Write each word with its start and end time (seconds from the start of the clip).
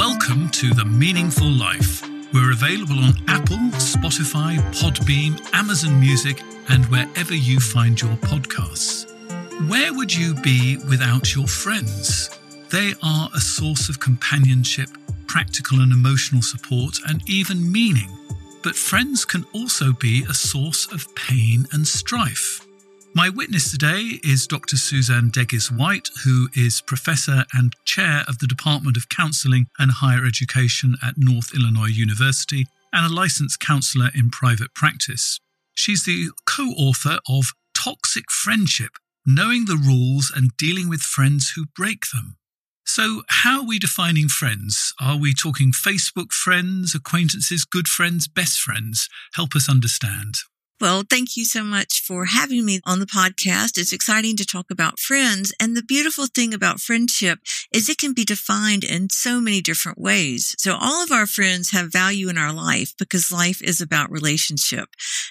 welcome 0.00 0.48
to 0.48 0.72
The 0.72 0.84
Meaningful 0.86 1.46
Life. 1.46 2.02
We're 2.32 2.52
available 2.52 3.00
on 3.00 3.12
Apple, 3.28 3.58
Spotify, 3.76 4.56
Podbean, 4.72 5.38
Amazon 5.52 6.00
Music, 6.00 6.40
and 6.70 6.86
wherever 6.86 7.34
you 7.34 7.60
find 7.60 8.00
your 8.00 8.16
podcasts. 8.16 9.04
Where 9.68 9.92
would 9.92 10.14
you 10.14 10.32
be 10.36 10.78
without 10.88 11.34
your 11.34 11.46
friends? 11.46 12.30
They 12.70 12.94
are 13.02 13.28
a 13.34 13.40
source 13.40 13.90
of 13.90 14.00
companionship, 14.00 14.88
practical 15.26 15.80
and 15.80 15.92
emotional 15.92 16.40
support, 16.40 16.98
and 17.06 17.20
even 17.28 17.70
meaning. 17.70 18.08
But 18.62 18.76
friends 18.76 19.26
can 19.26 19.44
also 19.52 19.92
be 19.92 20.24
a 20.24 20.32
source 20.32 20.90
of 20.90 21.14
pain 21.14 21.66
and 21.72 21.86
strife. 21.86 22.66
My 23.12 23.28
witness 23.28 23.72
today 23.72 24.20
is 24.22 24.46
Dr. 24.46 24.76
Suzanne 24.76 25.30
Degges 25.30 25.76
White, 25.76 26.08
who 26.24 26.48
is 26.54 26.80
Professor 26.80 27.44
and 27.52 27.74
Chair 27.84 28.22
of 28.28 28.38
the 28.38 28.46
Department 28.46 28.96
of 28.96 29.08
Counseling 29.08 29.66
and 29.80 29.90
Higher 29.90 30.24
Education 30.24 30.94
at 31.02 31.14
Northern 31.16 31.62
Illinois 31.62 31.88
University 31.88 32.66
and 32.92 33.04
a 33.04 33.14
licensed 33.14 33.58
counselor 33.58 34.10
in 34.14 34.30
private 34.30 34.74
practice. 34.74 35.40
She's 35.74 36.04
the 36.04 36.30
co 36.46 36.68
author 36.76 37.18
of 37.28 37.52
Toxic 37.74 38.30
Friendship 38.30 38.92
Knowing 39.26 39.64
the 39.64 39.76
Rules 39.76 40.32
and 40.34 40.56
Dealing 40.56 40.88
with 40.88 41.00
Friends 41.00 41.52
Who 41.56 41.66
Break 41.74 42.04
Them. 42.12 42.36
So, 42.86 43.22
how 43.28 43.60
are 43.60 43.66
we 43.66 43.80
defining 43.80 44.28
friends? 44.28 44.94
Are 45.00 45.16
we 45.16 45.34
talking 45.34 45.72
Facebook 45.72 46.30
friends, 46.30 46.94
acquaintances, 46.94 47.64
good 47.64 47.88
friends, 47.88 48.28
best 48.28 48.60
friends? 48.60 49.08
Help 49.34 49.56
us 49.56 49.68
understand. 49.68 50.36
Well, 50.80 51.02
thank 51.08 51.36
you 51.36 51.44
so 51.44 51.62
much 51.62 52.00
for 52.00 52.24
having 52.24 52.64
me 52.64 52.80
on 52.86 53.00
the 53.00 53.06
podcast. 53.06 53.76
It's 53.76 53.92
exciting 53.92 54.34
to 54.38 54.46
talk 54.46 54.70
about 54.70 54.98
friends. 54.98 55.52
And 55.60 55.76
the 55.76 55.82
beautiful 55.82 56.24
thing 56.26 56.54
about 56.54 56.80
friendship 56.80 57.40
is 57.70 57.90
it 57.90 57.98
can 57.98 58.14
be 58.14 58.24
defined 58.24 58.82
in 58.82 59.10
so 59.10 59.42
many 59.42 59.60
different 59.60 59.98
ways. 59.98 60.54
So 60.58 60.78
all 60.80 61.04
of 61.04 61.12
our 61.12 61.26
friends 61.26 61.72
have 61.72 61.92
value 61.92 62.30
in 62.30 62.38
our 62.38 62.52
life 62.52 62.94
because 62.98 63.30
life 63.30 63.60
is 63.60 63.82
about 63.82 64.10
relationship. 64.10 64.88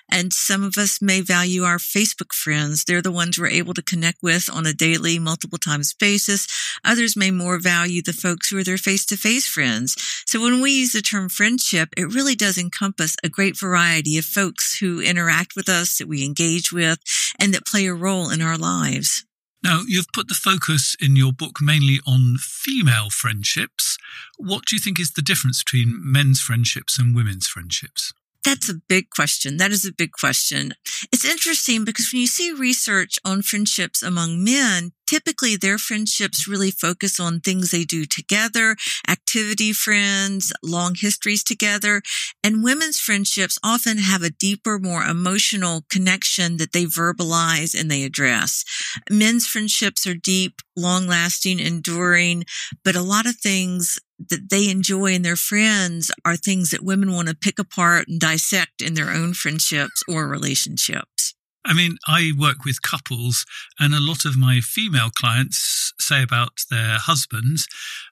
And 0.08 0.32
some 0.32 0.62
of 0.62 0.78
us 0.78 1.02
may 1.02 1.22
value 1.22 1.64
our 1.64 1.80
Facebook 1.80 2.32
friends. 2.32 2.84
They're 2.84 3.02
the 3.02 3.12
ones 3.12 3.40
we're 3.40 3.48
able 3.48 3.74
to 3.74 3.82
connect 3.82 4.22
with 4.22 4.52
on 4.54 4.68
a 4.68 4.74
daily, 4.74 5.18
multiple 5.18 5.58
times 5.58 5.96
basis. 5.96 6.46
Others 6.86 7.18
may 7.18 7.32
more 7.32 7.60
value 7.60 8.04
the 8.04 8.14
folks 8.14 8.50
who 8.50 8.60
are 8.60 8.64
their 8.64 8.78
face 8.78 9.04
to 9.08 9.18
face 9.18 9.48
friends. 9.48 9.96
So 10.28 10.40
when 10.40 10.62
we 10.62 10.74
use 10.74 10.92
the 10.92 11.02
term 11.02 11.28
friendship, 11.28 11.90
it 11.98 12.14
really 12.14 12.36
does 12.36 12.60
encompass 12.60 13.16
a 13.24 13.30
great 13.30 13.58
variety 13.58 14.16
of 14.20 14.26
folks 14.26 14.78
who 14.78 15.02
interact 15.02 15.39
interact 15.40 15.56
with 15.56 15.70
us, 15.70 15.98
that 15.98 16.08
we 16.08 16.26
engage 16.26 16.72
with, 16.72 17.00
and 17.40 17.54
that 17.54 17.66
play 17.66 17.86
a 17.86 17.94
role 17.94 18.30
in 18.30 18.42
our 18.42 18.58
lives. 18.58 19.26
Now, 19.62 19.82
you've 19.88 20.14
put 20.14 20.30
the 20.30 20.34
focus 20.34 20.96
in 21.02 21.16
your 21.16 21.34
book 21.34 21.58
mainly 21.62 22.00
on 22.08 22.38
female 22.40 23.10
friendships. 23.10 23.98
What 24.38 24.66
do 24.66 24.76
you 24.76 24.80
think 24.80 25.00
is 25.00 25.12
the 25.12 25.22
difference 25.22 25.64
between 25.64 26.00
men's 26.02 26.40
friendships 26.40 26.98
and 26.98 27.16
women's 27.16 27.48
friendships? 27.48 28.14
That's 28.46 28.70
a 28.70 28.82
big 28.88 29.10
question. 29.10 29.58
That 29.58 29.72
is 29.72 29.86
a 29.86 29.92
big 29.92 30.12
question. 30.14 30.76
It's 31.12 31.26
interesting 31.26 31.84
because 31.84 32.10
when 32.14 32.22
you 32.22 32.28
see 32.28 32.54
research 32.54 33.20
on 33.26 33.42
friendships 33.42 34.02
among 34.02 34.42
men, 34.46 34.94
typically 35.10 35.56
their 35.56 35.80
friendships 35.80 36.48
really 36.48 36.70
focus 36.70 37.20
on 37.20 37.40
things 37.40 37.72
they 37.72 37.84
do 37.84 38.06
together, 38.06 38.76
activity 39.08 39.74
friends, 39.74 40.54
long 40.62 40.94
histories 40.94 41.44
together. 41.44 42.04
And 42.44 42.64
women's 42.64 43.00
friendships 43.00 43.58
often 43.64 43.98
have 43.98 44.22
a 44.22 44.30
deeper, 44.30 44.78
more 44.78 45.04
emotional 45.04 45.84
connection 45.90 46.58
that 46.58 46.74
they 46.74 46.86
verbalize 46.86 47.80
and 47.80 47.90
they 47.90 48.04
address. 48.04 48.64
Men's 49.10 49.48
friendships 49.48 50.06
are 50.06 50.14
deep, 50.14 50.62
long 50.76 51.08
lasting, 51.08 51.60
enduring, 51.60 52.44
but 52.86 52.96
a 52.96 53.02
lot 53.02 53.26
of 53.26 53.36
things 53.38 53.98
that 54.30 54.50
they 54.52 54.70
enjoy 54.70 55.14
in 55.14 55.24
their 55.24 55.36
friends 55.36 56.12
are 56.24 56.36
things 56.36 56.70
that 56.70 56.84
women 56.84 57.12
want 57.14 57.30
to 57.30 57.36
pick 57.36 57.58
apart 57.58 58.08
and 58.08 58.20
dissect 58.20 58.82
in 58.82 58.94
their 58.94 59.10
own 59.10 59.34
friendships 59.34 60.04
or 60.08 60.28
relationships. 60.28 61.19
I 61.66 61.74
mean, 61.74 61.98
I 62.08 62.32
work 62.38 62.64
with 62.66 62.82
couples, 62.82 63.46
and 63.80 63.94
a 63.94 64.00
lot 64.00 64.26
of 64.26 64.38
my 64.38 64.60
female 64.62 65.10
clients 65.10 65.94
say 66.00 66.24
about 66.24 66.62
their 66.70 66.98
husbands, 66.98 67.68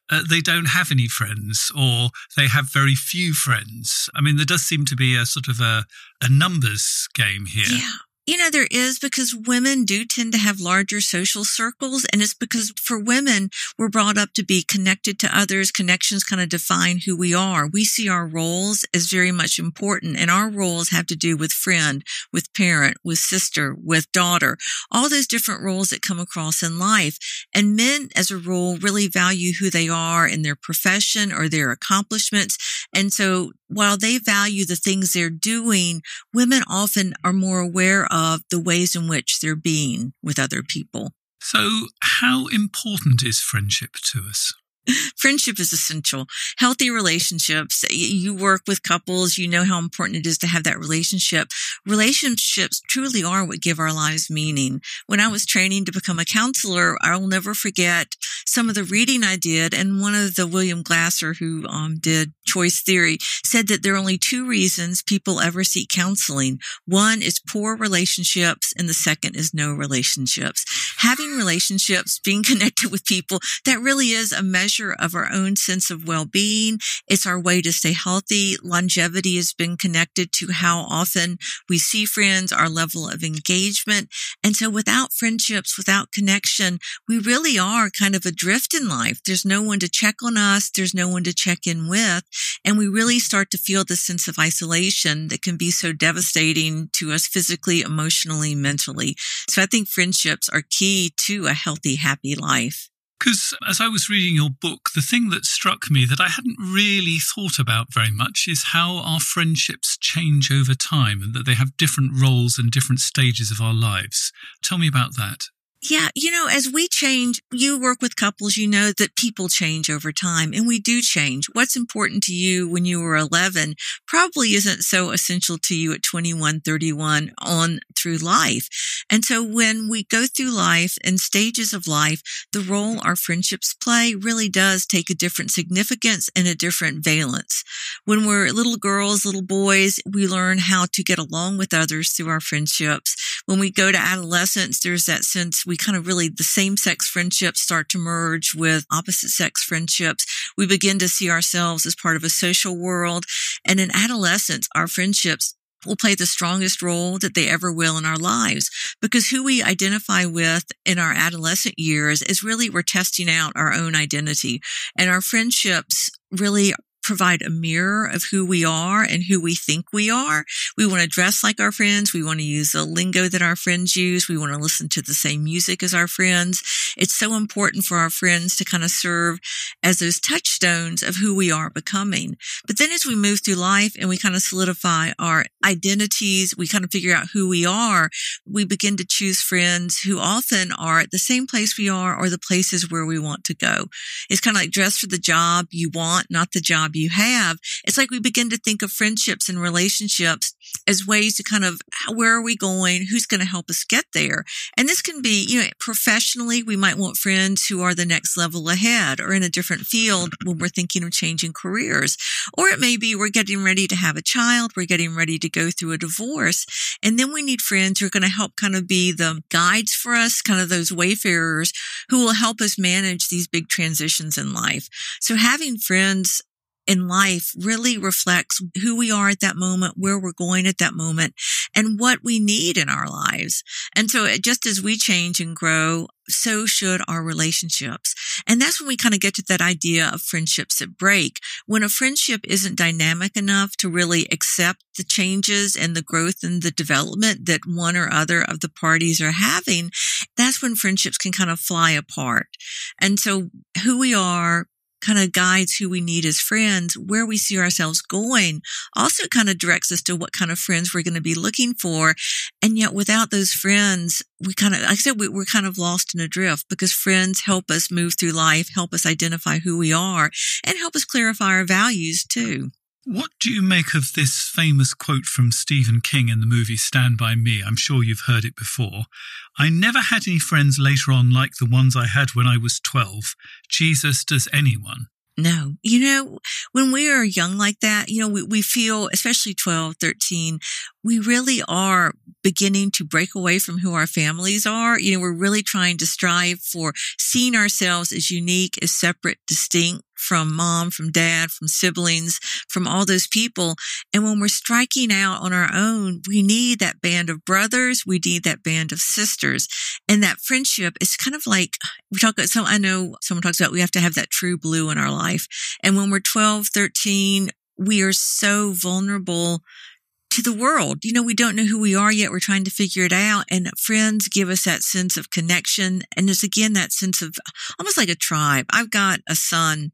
uh, 0.10 0.22
they 0.30 0.42
don't 0.42 0.68
have 0.68 0.92
any 0.92 1.08
friends 1.08 1.72
or 1.76 2.10
they 2.36 2.48
have 2.48 2.72
very 2.72 2.96
few 2.96 3.34
friends. 3.34 4.10
I 4.16 4.22
mean, 4.22 4.38
there 4.38 4.46
does 4.46 4.64
seem 4.64 4.86
to 4.86 4.96
be 4.96 5.16
a 5.16 5.26
sort 5.26 5.48
of 5.48 5.60
a, 5.60 5.86
a 6.22 6.30
numbers 6.30 7.08
game 7.14 7.46
here. 7.46 7.66
Yeah. 7.68 7.92
You 8.28 8.36
know, 8.36 8.50
there 8.50 8.68
is 8.70 9.00
because 9.00 9.34
women 9.34 9.86
do 9.86 10.04
tend 10.04 10.34
to 10.34 10.38
have 10.38 10.60
larger 10.60 11.00
social 11.00 11.46
circles. 11.46 12.06
And 12.12 12.22
it's 12.22 12.34
because 12.34 12.74
for 12.76 13.00
women, 13.00 13.50
we're 13.78 13.88
brought 13.88 14.18
up 14.18 14.34
to 14.34 14.44
be 14.44 14.66
connected 14.68 15.18
to 15.20 15.30
others. 15.34 15.72
Connections 15.72 16.26
kind 16.26 16.42
of 16.42 16.50
define 16.50 17.00
who 17.06 17.16
we 17.18 17.34
are. 17.34 17.70
We 17.70 17.86
see 17.86 18.10
our 18.10 18.28
roles 18.28 18.86
as 18.94 19.10
very 19.10 19.32
much 19.32 19.60
important 19.60 20.18
and 20.18 20.30
our 20.30 20.50
roles 20.50 20.90
have 20.90 21.06
to 21.06 21.16
do 21.16 21.38
with 21.38 21.54
friend, 21.54 22.04
with 22.34 22.54
parent, 22.54 22.98
with 23.02 23.18
sister, 23.18 23.74
with 23.82 24.12
daughter, 24.12 24.58
all 24.92 25.08
those 25.08 25.26
different 25.26 25.64
roles 25.64 25.92
that 25.92 26.02
come 26.02 26.20
across 26.20 26.62
in 26.62 26.78
life. 26.78 27.18
And 27.56 27.78
men 27.78 28.10
as 28.14 28.30
a 28.30 28.36
rule 28.36 28.76
really 28.76 29.08
value 29.08 29.54
who 29.54 29.70
they 29.70 29.88
are 29.88 30.28
in 30.28 30.42
their 30.42 30.58
profession 30.58 31.32
or 31.32 31.48
their 31.48 31.72
accomplishments. 31.72 32.58
And 32.94 33.14
so 33.14 33.54
while 33.70 33.98
they 33.98 34.18
value 34.18 34.66
the 34.66 34.76
things 34.76 35.14
they're 35.14 35.30
doing, 35.30 36.02
women 36.34 36.64
often 36.70 37.14
are 37.24 37.34
more 37.34 37.60
aware 37.60 38.06
of 38.06 38.17
the 38.52 38.60
ways 38.60 38.96
in 38.96 39.08
which 39.08 39.40
they're 39.40 39.56
being 39.56 40.14
with 40.22 40.40
other 40.40 40.64
people. 40.64 41.12
So, 41.42 41.88
how 42.02 42.48
important 42.48 43.24
is 43.24 43.40
friendship 43.40 43.94
to 44.12 44.24
us? 44.30 44.54
Friendship 45.16 45.60
is 45.60 45.74
essential. 45.74 46.26
Healthy 46.58 46.90
relationships. 46.90 47.84
You 47.90 48.36
work 48.36 48.62
with 48.68 48.84
couples. 48.84 49.38
You 49.38 49.48
know 49.48 49.64
how 49.64 49.80
important 49.80 50.20
it 50.20 50.28
is 50.28 50.38
to 50.40 50.48
have 50.48 50.64
that 50.64 50.80
relationship. 50.80 51.50
Relationships 51.86 52.82
truly 52.88 53.24
are 53.24 53.46
what 53.46 53.62
give 53.62 53.80
our 53.80 53.94
lives 53.94 54.30
meaning. 54.30 54.82
When 55.08 55.20
I 55.20 55.28
was 55.28 55.46
training 55.46 55.86
to 55.86 55.92
become 55.92 56.20
a 56.20 56.26
counselor, 56.26 56.98
I 57.02 57.16
will 57.18 57.28
never 57.28 57.54
forget 57.54 58.14
some 58.46 58.70
of 58.70 58.76
the 58.76 58.84
reading 58.84 59.24
I 59.24 59.36
did. 59.36 59.74
And 59.74 60.02
one 60.02 60.16
of 60.16 60.36
the 60.36 60.48
William 60.48 60.84
Glasser, 60.84 61.34
who 61.34 61.68
um, 61.68 61.98
did 62.00 62.34
choice 62.46 62.82
theory, 62.82 63.18
said 63.44 63.68
that 63.68 63.84
there 63.84 63.94
are 63.94 63.98
only 63.98 64.18
two 64.18 64.48
reasons 64.48 65.02
people 65.02 65.40
ever 65.40 65.64
seek 65.64 65.90
counseling. 65.90 66.60
One 66.86 67.22
is 67.22 67.40
poor 67.40 67.76
relationships, 67.76 68.74
and 68.78 68.88
the 68.88 68.94
second 68.94 69.36
is 69.36 69.54
no 69.54 69.74
relationships. 69.74 70.66
Having 71.00 71.38
relationships, 71.38 72.20
being 72.24 72.44
connected 72.48 72.92
with 72.92 73.06
people, 73.06 73.40
that 73.66 73.80
really 73.80 74.12
is 74.12 74.32
a 74.32 74.44
measure 74.44 74.77
measure 74.78 74.96
of 75.00 75.16
our 75.16 75.30
own 75.32 75.56
sense 75.56 75.90
of 75.90 76.08
well-being. 76.08 76.80
It's 77.08 77.26
our 77.26 77.40
way 77.40 77.62
to 77.62 77.72
stay 77.72 77.94
healthy. 77.94 78.56
Longevity 78.64 79.36
has 79.38 79.54
been 79.54 79.78
connected 79.78 80.32
to 80.34 80.52
how 80.52 80.80
often 80.90 81.38
we 81.70 81.78
see 81.78 82.06
friends, 82.06 82.52
our 82.52 82.70
level 82.70 83.08
of 83.08 83.24
engagement. 83.24 84.10
And 84.44 84.56
so 84.56 84.70
without 84.70 85.14
friendships, 85.14 85.78
without 85.78 86.12
connection, 86.12 86.80
we 87.08 87.20
really 87.20 87.58
are 87.58 87.90
kind 87.90 88.16
of 88.16 88.26
adrift 88.26 88.74
in 88.74 88.88
life. 88.88 89.20
There's 89.26 89.46
no 89.46 89.62
one 89.62 89.80
to 89.80 89.90
check 89.90 90.16
on 90.24 90.38
us. 90.38 90.70
There's 90.70 90.94
no 90.94 91.08
one 91.08 91.24
to 91.24 91.34
check 91.34 91.66
in 91.66 91.88
with. 91.88 92.24
And 92.66 92.78
we 92.78 92.88
really 92.88 93.20
start 93.20 93.50
to 93.52 93.58
feel 93.58 93.84
the 93.84 93.96
sense 93.96 94.28
of 94.28 94.40
isolation 94.40 95.30
that 95.30 95.42
can 95.42 95.58
be 95.58 95.72
so 95.72 95.94
devastating 95.94 96.90
to 96.94 97.12
us 97.12 97.28
physically, 97.28 97.82
emotionally, 97.82 98.56
mentally. 98.56 99.16
So 99.50 99.62
I 99.62 99.66
think 99.66 99.88
friendships 99.88 100.50
are 100.50 100.64
key 100.70 101.14
to 101.26 101.48
a 101.48 101.54
healthy, 101.54 101.96
happy 101.96 102.36
life. 102.36 102.90
Because 103.20 103.54
as 103.68 103.82
I 103.82 103.88
was 103.88 104.10
reading 104.10 104.36
your 104.36 104.50
book, 104.50 104.90
the 104.94 105.02
thing 105.02 105.30
that 105.30 105.46
struck 105.46 105.90
me 105.90 106.06
that 106.06 106.22
I 106.22 106.28
hadn't 106.28 106.58
really 106.60 107.18
thought 107.18 107.60
about 107.60 107.94
very 107.94 108.12
much 108.12 108.46
is 108.48 108.72
how 108.74 108.98
our 108.98 109.20
friendships 109.20 109.98
change 109.98 110.52
over 110.52 110.76
time 110.76 111.22
and 111.22 111.34
that 111.34 111.46
they 111.46 111.56
have 111.56 111.78
different 111.78 112.12
roles 112.22 112.58
and 112.58 112.70
different 112.72 113.00
stages 113.00 113.52
of 113.52 113.60
our 113.60 113.74
lives. 113.74 114.32
Tell 114.64 114.78
me 114.78 114.88
about 114.88 115.16
that. 115.18 115.46
Yeah, 115.82 116.10
you 116.16 116.32
know, 116.32 116.48
as 116.52 116.68
we 116.74 116.88
change, 116.88 117.40
you 117.52 117.80
work 117.80 118.02
with 118.02 118.16
couples, 118.16 118.58
you 118.58 118.68
know 118.68 118.92
that 118.98 119.16
people 119.16 119.48
change 119.48 119.92
over 119.92 120.12
time 120.12 120.52
and 120.54 120.68
we 120.68 120.80
do 120.80 121.02
change. 121.02 121.48
What's 121.54 121.76
important 121.76 122.24
to 122.24 122.34
you 122.34 122.68
when 122.68 122.84
you 122.84 123.00
were 123.00 123.16
11 123.16 123.76
probably 124.08 124.56
isn't 124.56 124.82
so 124.82 125.12
essential 125.12 125.58
to 125.60 125.76
you 125.76 125.94
at 125.94 126.02
21, 126.02 126.62
31 126.62 127.32
on 127.40 127.80
through 127.96 128.18
life. 128.18 128.68
And 129.10 129.24
so 129.24 129.44
when 129.44 129.88
we 129.88 130.04
go 130.06 130.26
through 130.26 130.50
life 130.52 130.98
and 131.04 131.20
stages 131.20 131.74
of 131.74 131.88
life, 131.88 132.22
the 132.52 132.62
role 132.62 133.00
our 133.04 133.16
friendships 133.16 133.76
play 133.76 134.16
really 134.16 134.50
does 134.50 134.86
take 134.86 135.12
a 135.12 135.16
different 135.16 135.52
significance 135.52 136.28
and 136.36 136.48
a 136.48 136.56
different 136.56 137.04
valence. 137.04 137.64
When 138.06 138.26
we're 138.26 138.50
little 138.50 138.78
girls, 138.78 139.26
little 139.26 139.44
boys, 139.44 140.00
we 140.12 140.28
learn 140.28 140.58
how 140.58 140.86
to 140.94 141.04
get 141.04 141.20
along 141.20 141.58
with 141.58 141.74
others 141.74 142.12
through 142.12 142.30
our 142.30 142.40
friendships. 142.42 143.16
When 143.46 143.60
we 143.60 143.72
go 143.72 143.92
to 143.92 143.98
adolescence, 143.98 144.80
there's 144.80 145.06
that 145.06 145.24
sense 145.24 145.66
we 145.68 145.76
kind 145.78 145.98
of 145.98 146.08
really, 146.08 146.30
the 146.30 146.44
same 146.44 146.78
sex 146.78 147.08
friendships 147.08 147.62
start 147.62 147.90
to 147.90 147.98
merge 147.98 148.56
with 148.56 148.86
opposite 148.92 149.30
sex 149.30 149.62
friendships. 149.64 150.26
We 150.58 150.66
begin 150.66 150.98
to 151.00 151.10
see 151.10 151.30
ourselves 151.30 151.86
as 151.86 151.96
part 151.96 152.16
of 152.16 152.24
a 152.24 152.30
social 152.30 152.78
world. 152.78 153.26
And 153.66 153.80
in 153.80 153.92
adolescence, 153.94 154.70
our 154.74 154.88
friendships 154.88 155.56
will 155.86 155.98
play 155.98 156.16
the 156.16 156.26
strongest 156.26 156.82
role 156.82 157.20
that 157.20 157.36
they 157.36 157.50
ever 157.50 157.72
will 157.72 157.98
in 157.98 158.06
our 158.06 158.18
lives 158.18 158.70
because 159.02 159.30
who 159.30 159.44
we 159.44 159.62
identify 159.62 160.26
with 160.26 160.66
in 160.86 160.98
our 160.98 161.14
adolescent 161.14 161.76
years 161.78 162.22
is 162.24 162.44
really 162.44 162.70
we're 162.70 162.82
testing 162.82 163.30
out 163.30 163.54
our 163.56 163.74
own 163.74 163.96
identity 163.96 164.60
and 164.98 165.10
our 165.10 165.22
friendships 165.22 166.10
really 166.32 166.74
provide 167.08 167.42
a 167.42 167.50
mirror 167.50 168.06
of 168.06 168.26
who 168.32 168.46
we 168.46 168.66
are 168.66 169.02
and 169.02 169.24
who 169.24 169.42
we 169.42 169.56
think 169.56 169.86
we 169.94 170.12
are. 170.12 170.44
We 170.78 170.86
want 170.86 171.02
to 171.02 171.08
dress 171.08 171.42
like 171.42 171.60
our 171.60 171.72
friends. 171.72 172.14
We 172.14 172.22
want 172.22 172.40
to 172.40 172.46
use 172.46 172.74
the 172.74 172.84
lingo 172.84 173.30
that 173.30 173.42
our 173.42 173.56
friends 173.56 173.96
use. 173.96 174.28
We 174.28 174.38
want 174.38 174.52
to 174.52 174.60
listen 174.60 174.90
to 174.90 175.02
the 175.02 175.14
same 175.14 175.46
music 175.46 175.82
as 175.82 175.94
our 175.94 176.10
friends. 176.10 176.62
It's 176.98 177.18
so 177.18 177.36
important 177.36 177.86
for 177.86 177.98
our 177.98 178.10
friends 178.10 178.58
to 178.58 178.66
kind 178.66 178.84
of 178.84 178.92
serve 178.92 179.40
as 179.82 180.00
those 180.00 180.20
touchstones 180.20 181.02
of 181.02 181.16
who 181.16 181.34
we 181.34 181.50
are 181.50 181.70
becoming. 181.70 182.36
But 182.68 182.78
then 182.78 182.92
as 182.92 183.06
we 183.06 183.16
move 183.16 183.40
through 183.44 183.56
life 183.56 183.96
and 183.98 184.10
we 184.10 184.18
kind 184.18 184.36
of 184.36 184.42
solidify 184.42 185.12
our 185.18 185.46
identities, 185.64 186.56
we 186.58 186.68
kind 186.68 186.84
of 186.84 186.92
figure 186.92 187.16
out 187.16 187.30
who 187.32 187.48
we 187.48 187.66
are, 187.66 188.10
we 188.46 188.66
begin 188.66 188.98
to 188.98 189.06
choose 189.08 189.42
friends 189.42 190.02
who 190.02 190.20
often 190.20 190.74
are 190.74 191.00
at 191.00 191.12
the 191.12 191.20
same 191.20 191.48
place 191.48 191.78
we 191.78 191.88
are 191.88 192.18
or 192.18 192.30
the 192.30 192.38
places 192.38 192.92
where 192.92 193.06
we 193.06 193.18
want 193.18 193.46
to 193.46 193.56
go. 193.56 193.86
It's 194.30 194.42
kind 194.42 194.58
of 194.58 194.62
like 194.62 194.72
dress 194.72 194.98
for 194.98 195.08
the 195.08 195.18
job 195.18 195.68
you 195.72 195.90
want, 195.94 196.28
not 196.30 196.52
the 196.52 196.60
job 196.60 196.97
you 196.98 197.10
have, 197.10 197.58
it's 197.86 197.98
like 197.98 198.12
we 198.12 198.20
begin 198.20 198.50
to 198.50 198.58
think 198.58 198.82
of 198.82 198.92
friendships 198.92 199.50
and 199.50 199.60
relationships 199.60 200.54
as 200.88 201.08
ways 201.08 201.36
to 201.38 201.44
kind 201.44 201.64
of 201.64 201.82
where 202.14 202.34
are 202.34 202.42
we 202.42 202.56
going? 202.56 203.06
Who's 203.10 203.26
going 203.26 203.40
to 203.40 203.46
help 203.46 203.70
us 203.70 203.84
get 203.84 204.06
there? 204.14 204.44
And 204.78 204.88
this 204.88 205.02
can 205.02 205.22
be, 205.22 205.46
you 205.48 205.62
know, 205.62 205.68
professionally, 205.80 206.64
we 206.64 206.76
might 206.76 206.98
want 206.98 207.18
friends 207.18 207.68
who 207.68 207.82
are 207.82 207.94
the 207.94 208.06
next 208.06 208.38
level 208.38 208.70
ahead 208.70 209.20
or 209.20 209.34
in 209.34 209.44
a 209.44 209.50
different 209.50 209.84
field 209.84 210.34
when 210.46 210.58
we're 210.58 210.68
thinking 210.70 211.04
of 211.04 211.12
changing 211.12 211.54
careers. 211.54 212.18
Or 212.58 212.68
it 212.68 212.80
may 212.80 212.98
be 212.98 213.16
we're 213.16 213.30
getting 213.30 213.64
ready 213.64 213.88
to 213.88 213.96
have 213.96 214.16
a 214.16 214.22
child. 214.22 214.72
We're 214.76 214.86
getting 214.86 215.16
ready 215.16 215.38
to 215.40 215.50
go 215.50 215.70
through 215.72 215.94
a 215.94 215.98
divorce. 215.98 216.66
And 217.04 217.20
then 217.20 217.34
we 217.34 217.42
need 217.42 217.62
friends 217.62 218.00
who 218.00 218.08
are 218.08 218.12
going 218.12 218.24
to 218.24 218.30
help 218.30 218.56
kind 218.56 218.76
of 218.76 218.88
be 218.88 219.12
the 219.12 219.42
guides 219.50 219.94
for 219.94 220.14
us, 220.14 220.42
kind 220.42 220.62
of 220.62 220.70
those 220.70 220.92
wayfarers 220.92 221.74
who 222.10 222.20
will 222.20 222.34
help 222.34 222.62
us 222.62 222.80
manage 222.80 223.28
these 223.28 223.48
big 223.48 223.68
transitions 223.68 224.38
in 224.38 224.54
life. 224.54 224.88
So 225.20 225.36
having 225.36 225.78
friends 225.78 226.42
in 226.88 227.08
life 227.08 227.54
really 227.58 227.98
reflects 227.98 228.62
who 228.82 228.96
we 228.96 229.12
are 229.12 229.30
at 229.30 229.42
that 229.42 229.56
moment, 229.56 229.96
where 229.98 230.20
we're 230.20 230.32
going 230.32 230.66
at 230.66 230.78
that 230.78 230.94
moment, 230.94 231.34
and 231.76 232.00
what 232.00 232.20
we 232.24 232.40
need 232.40 232.78
in 232.78 232.90
our 232.90 233.10
lives. 233.10 233.64
And 233.96 234.10
so 234.10 234.28
just 234.38 234.66
as 234.66 234.82
we 234.82 234.98
change 234.98 235.40
and 235.40 235.56
grow, 235.56 236.08
so 236.30 236.66
should 236.66 237.02
our 237.08 237.24
relationships. 237.24 238.14
And 238.46 238.62
that's 238.62 238.82
when 238.82 238.88
we 238.88 238.98
kind 238.98 239.14
of 239.14 239.22
get 239.22 239.36
to 239.36 239.44
that 239.48 239.62
idea 239.62 240.10
of 240.14 240.22
friendships 240.22 240.80
that 240.80 240.98
break. 240.98 241.40
When 241.66 241.84
a 241.84 241.90
friendship 241.90 242.42
isn't 242.44 242.78
dynamic 242.78 243.38
enough 243.38 243.78
to 243.78 243.90
really 243.90 244.28
accept 244.32 244.84
the 244.98 245.04
changes 245.04 245.76
and 245.76 245.96
the 245.96 246.02
growth 246.02 246.44
and 246.44 246.62
the 246.62 246.72
development 246.72 247.46
that 247.46 247.62
one 247.66 247.96
or 247.96 248.12
other 248.12 248.42
of 248.42 248.60
the 248.60 248.70
parties 248.70 249.22
are 249.22 249.32
having, 249.32 249.92
that's 250.36 250.62
when 250.62 250.76
friendships 250.76 251.18
can 251.18 251.32
kind 251.32 251.50
of 251.50 251.60
fly 251.60 251.92
apart. 251.92 252.48
And 253.00 253.20
so 253.20 253.50
who 253.84 253.98
we 253.98 254.14
are, 254.14 254.68
kind 255.02 255.20
of 255.20 255.32
guides 255.32 255.76
who 255.76 255.90
we 255.90 256.02
need 256.02 256.26
as 256.26 256.40
friends, 256.40 256.98
where 256.98 257.26
we 257.26 257.38
see 257.38 257.58
ourselves 257.58 258.02
going, 258.02 258.62
also 258.96 259.28
kind 259.28 259.50
of 259.50 259.58
directs 259.58 259.92
us 259.92 260.02
to 260.04 260.16
what 260.16 260.34
kind 260.34 260.52
of 260.52 260.60
friends 260.60 260.94
we're 260.94 261.04
going 261.04 261.14
to 261.14 261.22
be 261.22 261.36
looking 261.36 261.74
for. 261.74 262.16
And 262.62 262.78
yet 262.78 262.94
without 262.94 263.32
those 263.32 263.52
friends, 263.52 264.24
we 264.40 264.54
kind 264.54 264.74
of, 264.74 264.82
like 264.82 264.92
I 264.92 264.96
said, 264.96 265.20
we, 265.20 265.28
we're 265.28 265.46
kind 265.46 265.66
of 265.66 265.78
lost 265.78 266.14
in 266.14 266.22
a 266.22 266.28
drift 266.28 266.66
because 266.70 266.94
friends 266.94 267.42
help 267.42 267.70
us 267.70 267.92
move 267.92 268.14
through 268.20 268.32
life, 268.32 268.70
help 268.74 268.94
us 268.94 269.06
identify 269.06 269.60
who 269.60 269.78
we 269.78 269.94
are 269.94 270.32
and 270.66 270.78
help 270.78 270.96
us 270.96 271.06
clarify 271.06 271.48
our 271.48 271.66
values 271.66 272.24
too. 272.24 272.70
What 273.10 273.30
do 273.40 273.50
you 273.50 273.62
make 273.62 273.94
of 273.94 274.12
this 274.16 274.52
famous 274.54 274.94
quote 274.94 275.24
from 275.24 275.54
Stephen 275.54 276.02
King 276.02 276.28
in 276.28 276.42
the 276.42 276.46
movie 276.46 276.76
Stand 276.76 277.18
By 277.18 277.36
Me? 277.36 277.64
I'm 277.66 277.78
sure 277.78 278.04
you've 278.04 278.26
heard 278.28 278.44
it 278.44 278.58
before. 278.58 279.04
I 279.58 279.70
never 279.70 280.00
had 280.00 280.28
any 280.28 280.40
friends 280.40 280.78
later 280.78 281.14
on 281.14 281.32
like 281.32 281.52
the 281.58 281.70
ones 281.72 281.96
I 281.96 282.08
had 282.08 282.32
when 282.32 282.48
I 282.48 282.58
was 282.58 282.82
12. 282.82 283.34
Jesus, 283.70 284.26
does 284.26 284.50
anyone? 284.52 285.08
No. 285.38 285.76
You 285.84 286.02
know, 286.02 286.40
when 286.74 286.92
we 286.92 287.10
are 287.10 287.24
young 287.24 287.58
like 287.58 287.80
that, 287.80 288.10
you 288.10 288.20
know, 288.20 288.28
we, 288.28 288.44
we 288.44 288.62
feel, 288.62 289.08
especially 289.14 289.54
12, 289.54 289.96
13, 290.02 290.60
we 291.02 291.18
really 291.18 291.62
are 291.66 292.12
beginning 292.44 292.92
to 292.92 293.06
break 293.06 293.36
away 293.36 293.58
from 293.60 293.78
who 293.78 293.94
our 293.94 294.08
families 294.08 294.66
are. 294.66 295.00
You 295.00 295.14
know, 295.14 295.22
we're 295.22 295.32
really 295.32 295.64
trying 295.64 295.98
to 296.00 296.06
strive 296.06 296.60
for 296.60 296.92
seeing 297.18 297.56
ourselves 297.56 298.12
as 298.12 298.30
unique, 298.30 298.78
as 298.82 298.92
separate, 298.92 299.38
distinct 299.48 300.04
from 300.18 300.56
mom, 300.56 300.92
from 300.92 301.12
dad, 301.12 301.52
from 301.52 301.68
siblings, 301.68 302.40
from 302.68 302.88
all 302.88 303.06
those 303.06 303.28
people. 303.28 303.76
And 304.14 304.24
when 304.24 304.40
we're 304.40 304.48
striking 304.48 305.12
out 305.12 305.42
on 305.42 305.54
our 305.54 305.70
own, 305.74 306.22
we 306.28 306.42
need 306.42 306.80
that 306.80 307.02
band 307.02 307.30
of 307.30 307.46
brothers. 307.46 308.04
We 308.06 308.20
need 308.24 308.44
that 308.44 308.64
band 308.64 308.92
of 308.92 309.00
sisters. 309.00 309.68
And 310.08 310.24
that 310.24 310.40
friendship 310.40 310.98
is 311.02 311.16
kind 311.16 311.36
of 311.36 311.46
like 311.46 311.78
we 312.12 312.20
talk 312.20 312.34
about, 312.34 312.50
so 312.50 312.64
I 312.66 312.78
know 312.78 313.16
someone 313.22 313.42
talks 313.42 313.60
about 313.60 313.72
we 313.72 313.82
have 313.82 313.92
to 313.92 314.00
have 314.00 314.16
that 314.16 314.30
true 314.30 314.58
blue 314.58 314.90
in 314.90 314.98
our 314.98 315.12
life. 315.12 315.48
And 315.84 315.96
when 315.96 316.10
we're 316.10 316.20
12, 316.20 316.68
13, 316.68 317.50
we 317.78 318.02
are 318.02 318.14
so 318.14 318.72
vulnerable 318.72 319.62
to 320.30 320.42
the 320.42 320.54
world. 320.54 321.04
You 321.04 321.14
know, 321.14 321.24
we 321.24 321.34
don't 321.34 321.56
know 321.56 321.66
who 321.66 321.80
we 321.80 321.96
are 321.96 322.12
yet. 322.12 322.32
We're 322.32 322.40
trying 322.40 322.64
to 322.66 322.72
figure 322.72 323.06
it 323.06 323.14
out. 323.14 323.46
And 323.50 323.70
friends 323.78 324.28
give 324.28 324.50
us 324.50 324.66
that 324.66 324.84
sense 324.84 325.18
of 325.18 325.32
connection. 325.32 326.04
And 326.16 326.30
it's 326.30 326.44
again 326.44 326.74
that 326.74 326.92
sense 326.92 327.22
of 327.22 327.36
almost 327.80 327.98
like 327.98 328.10
a 328.10 328.16
tribe. 328.16 328.66
I've 328.72 328.92
got 328.92 329.20
a 329.28 329.36
son 329.36 329.92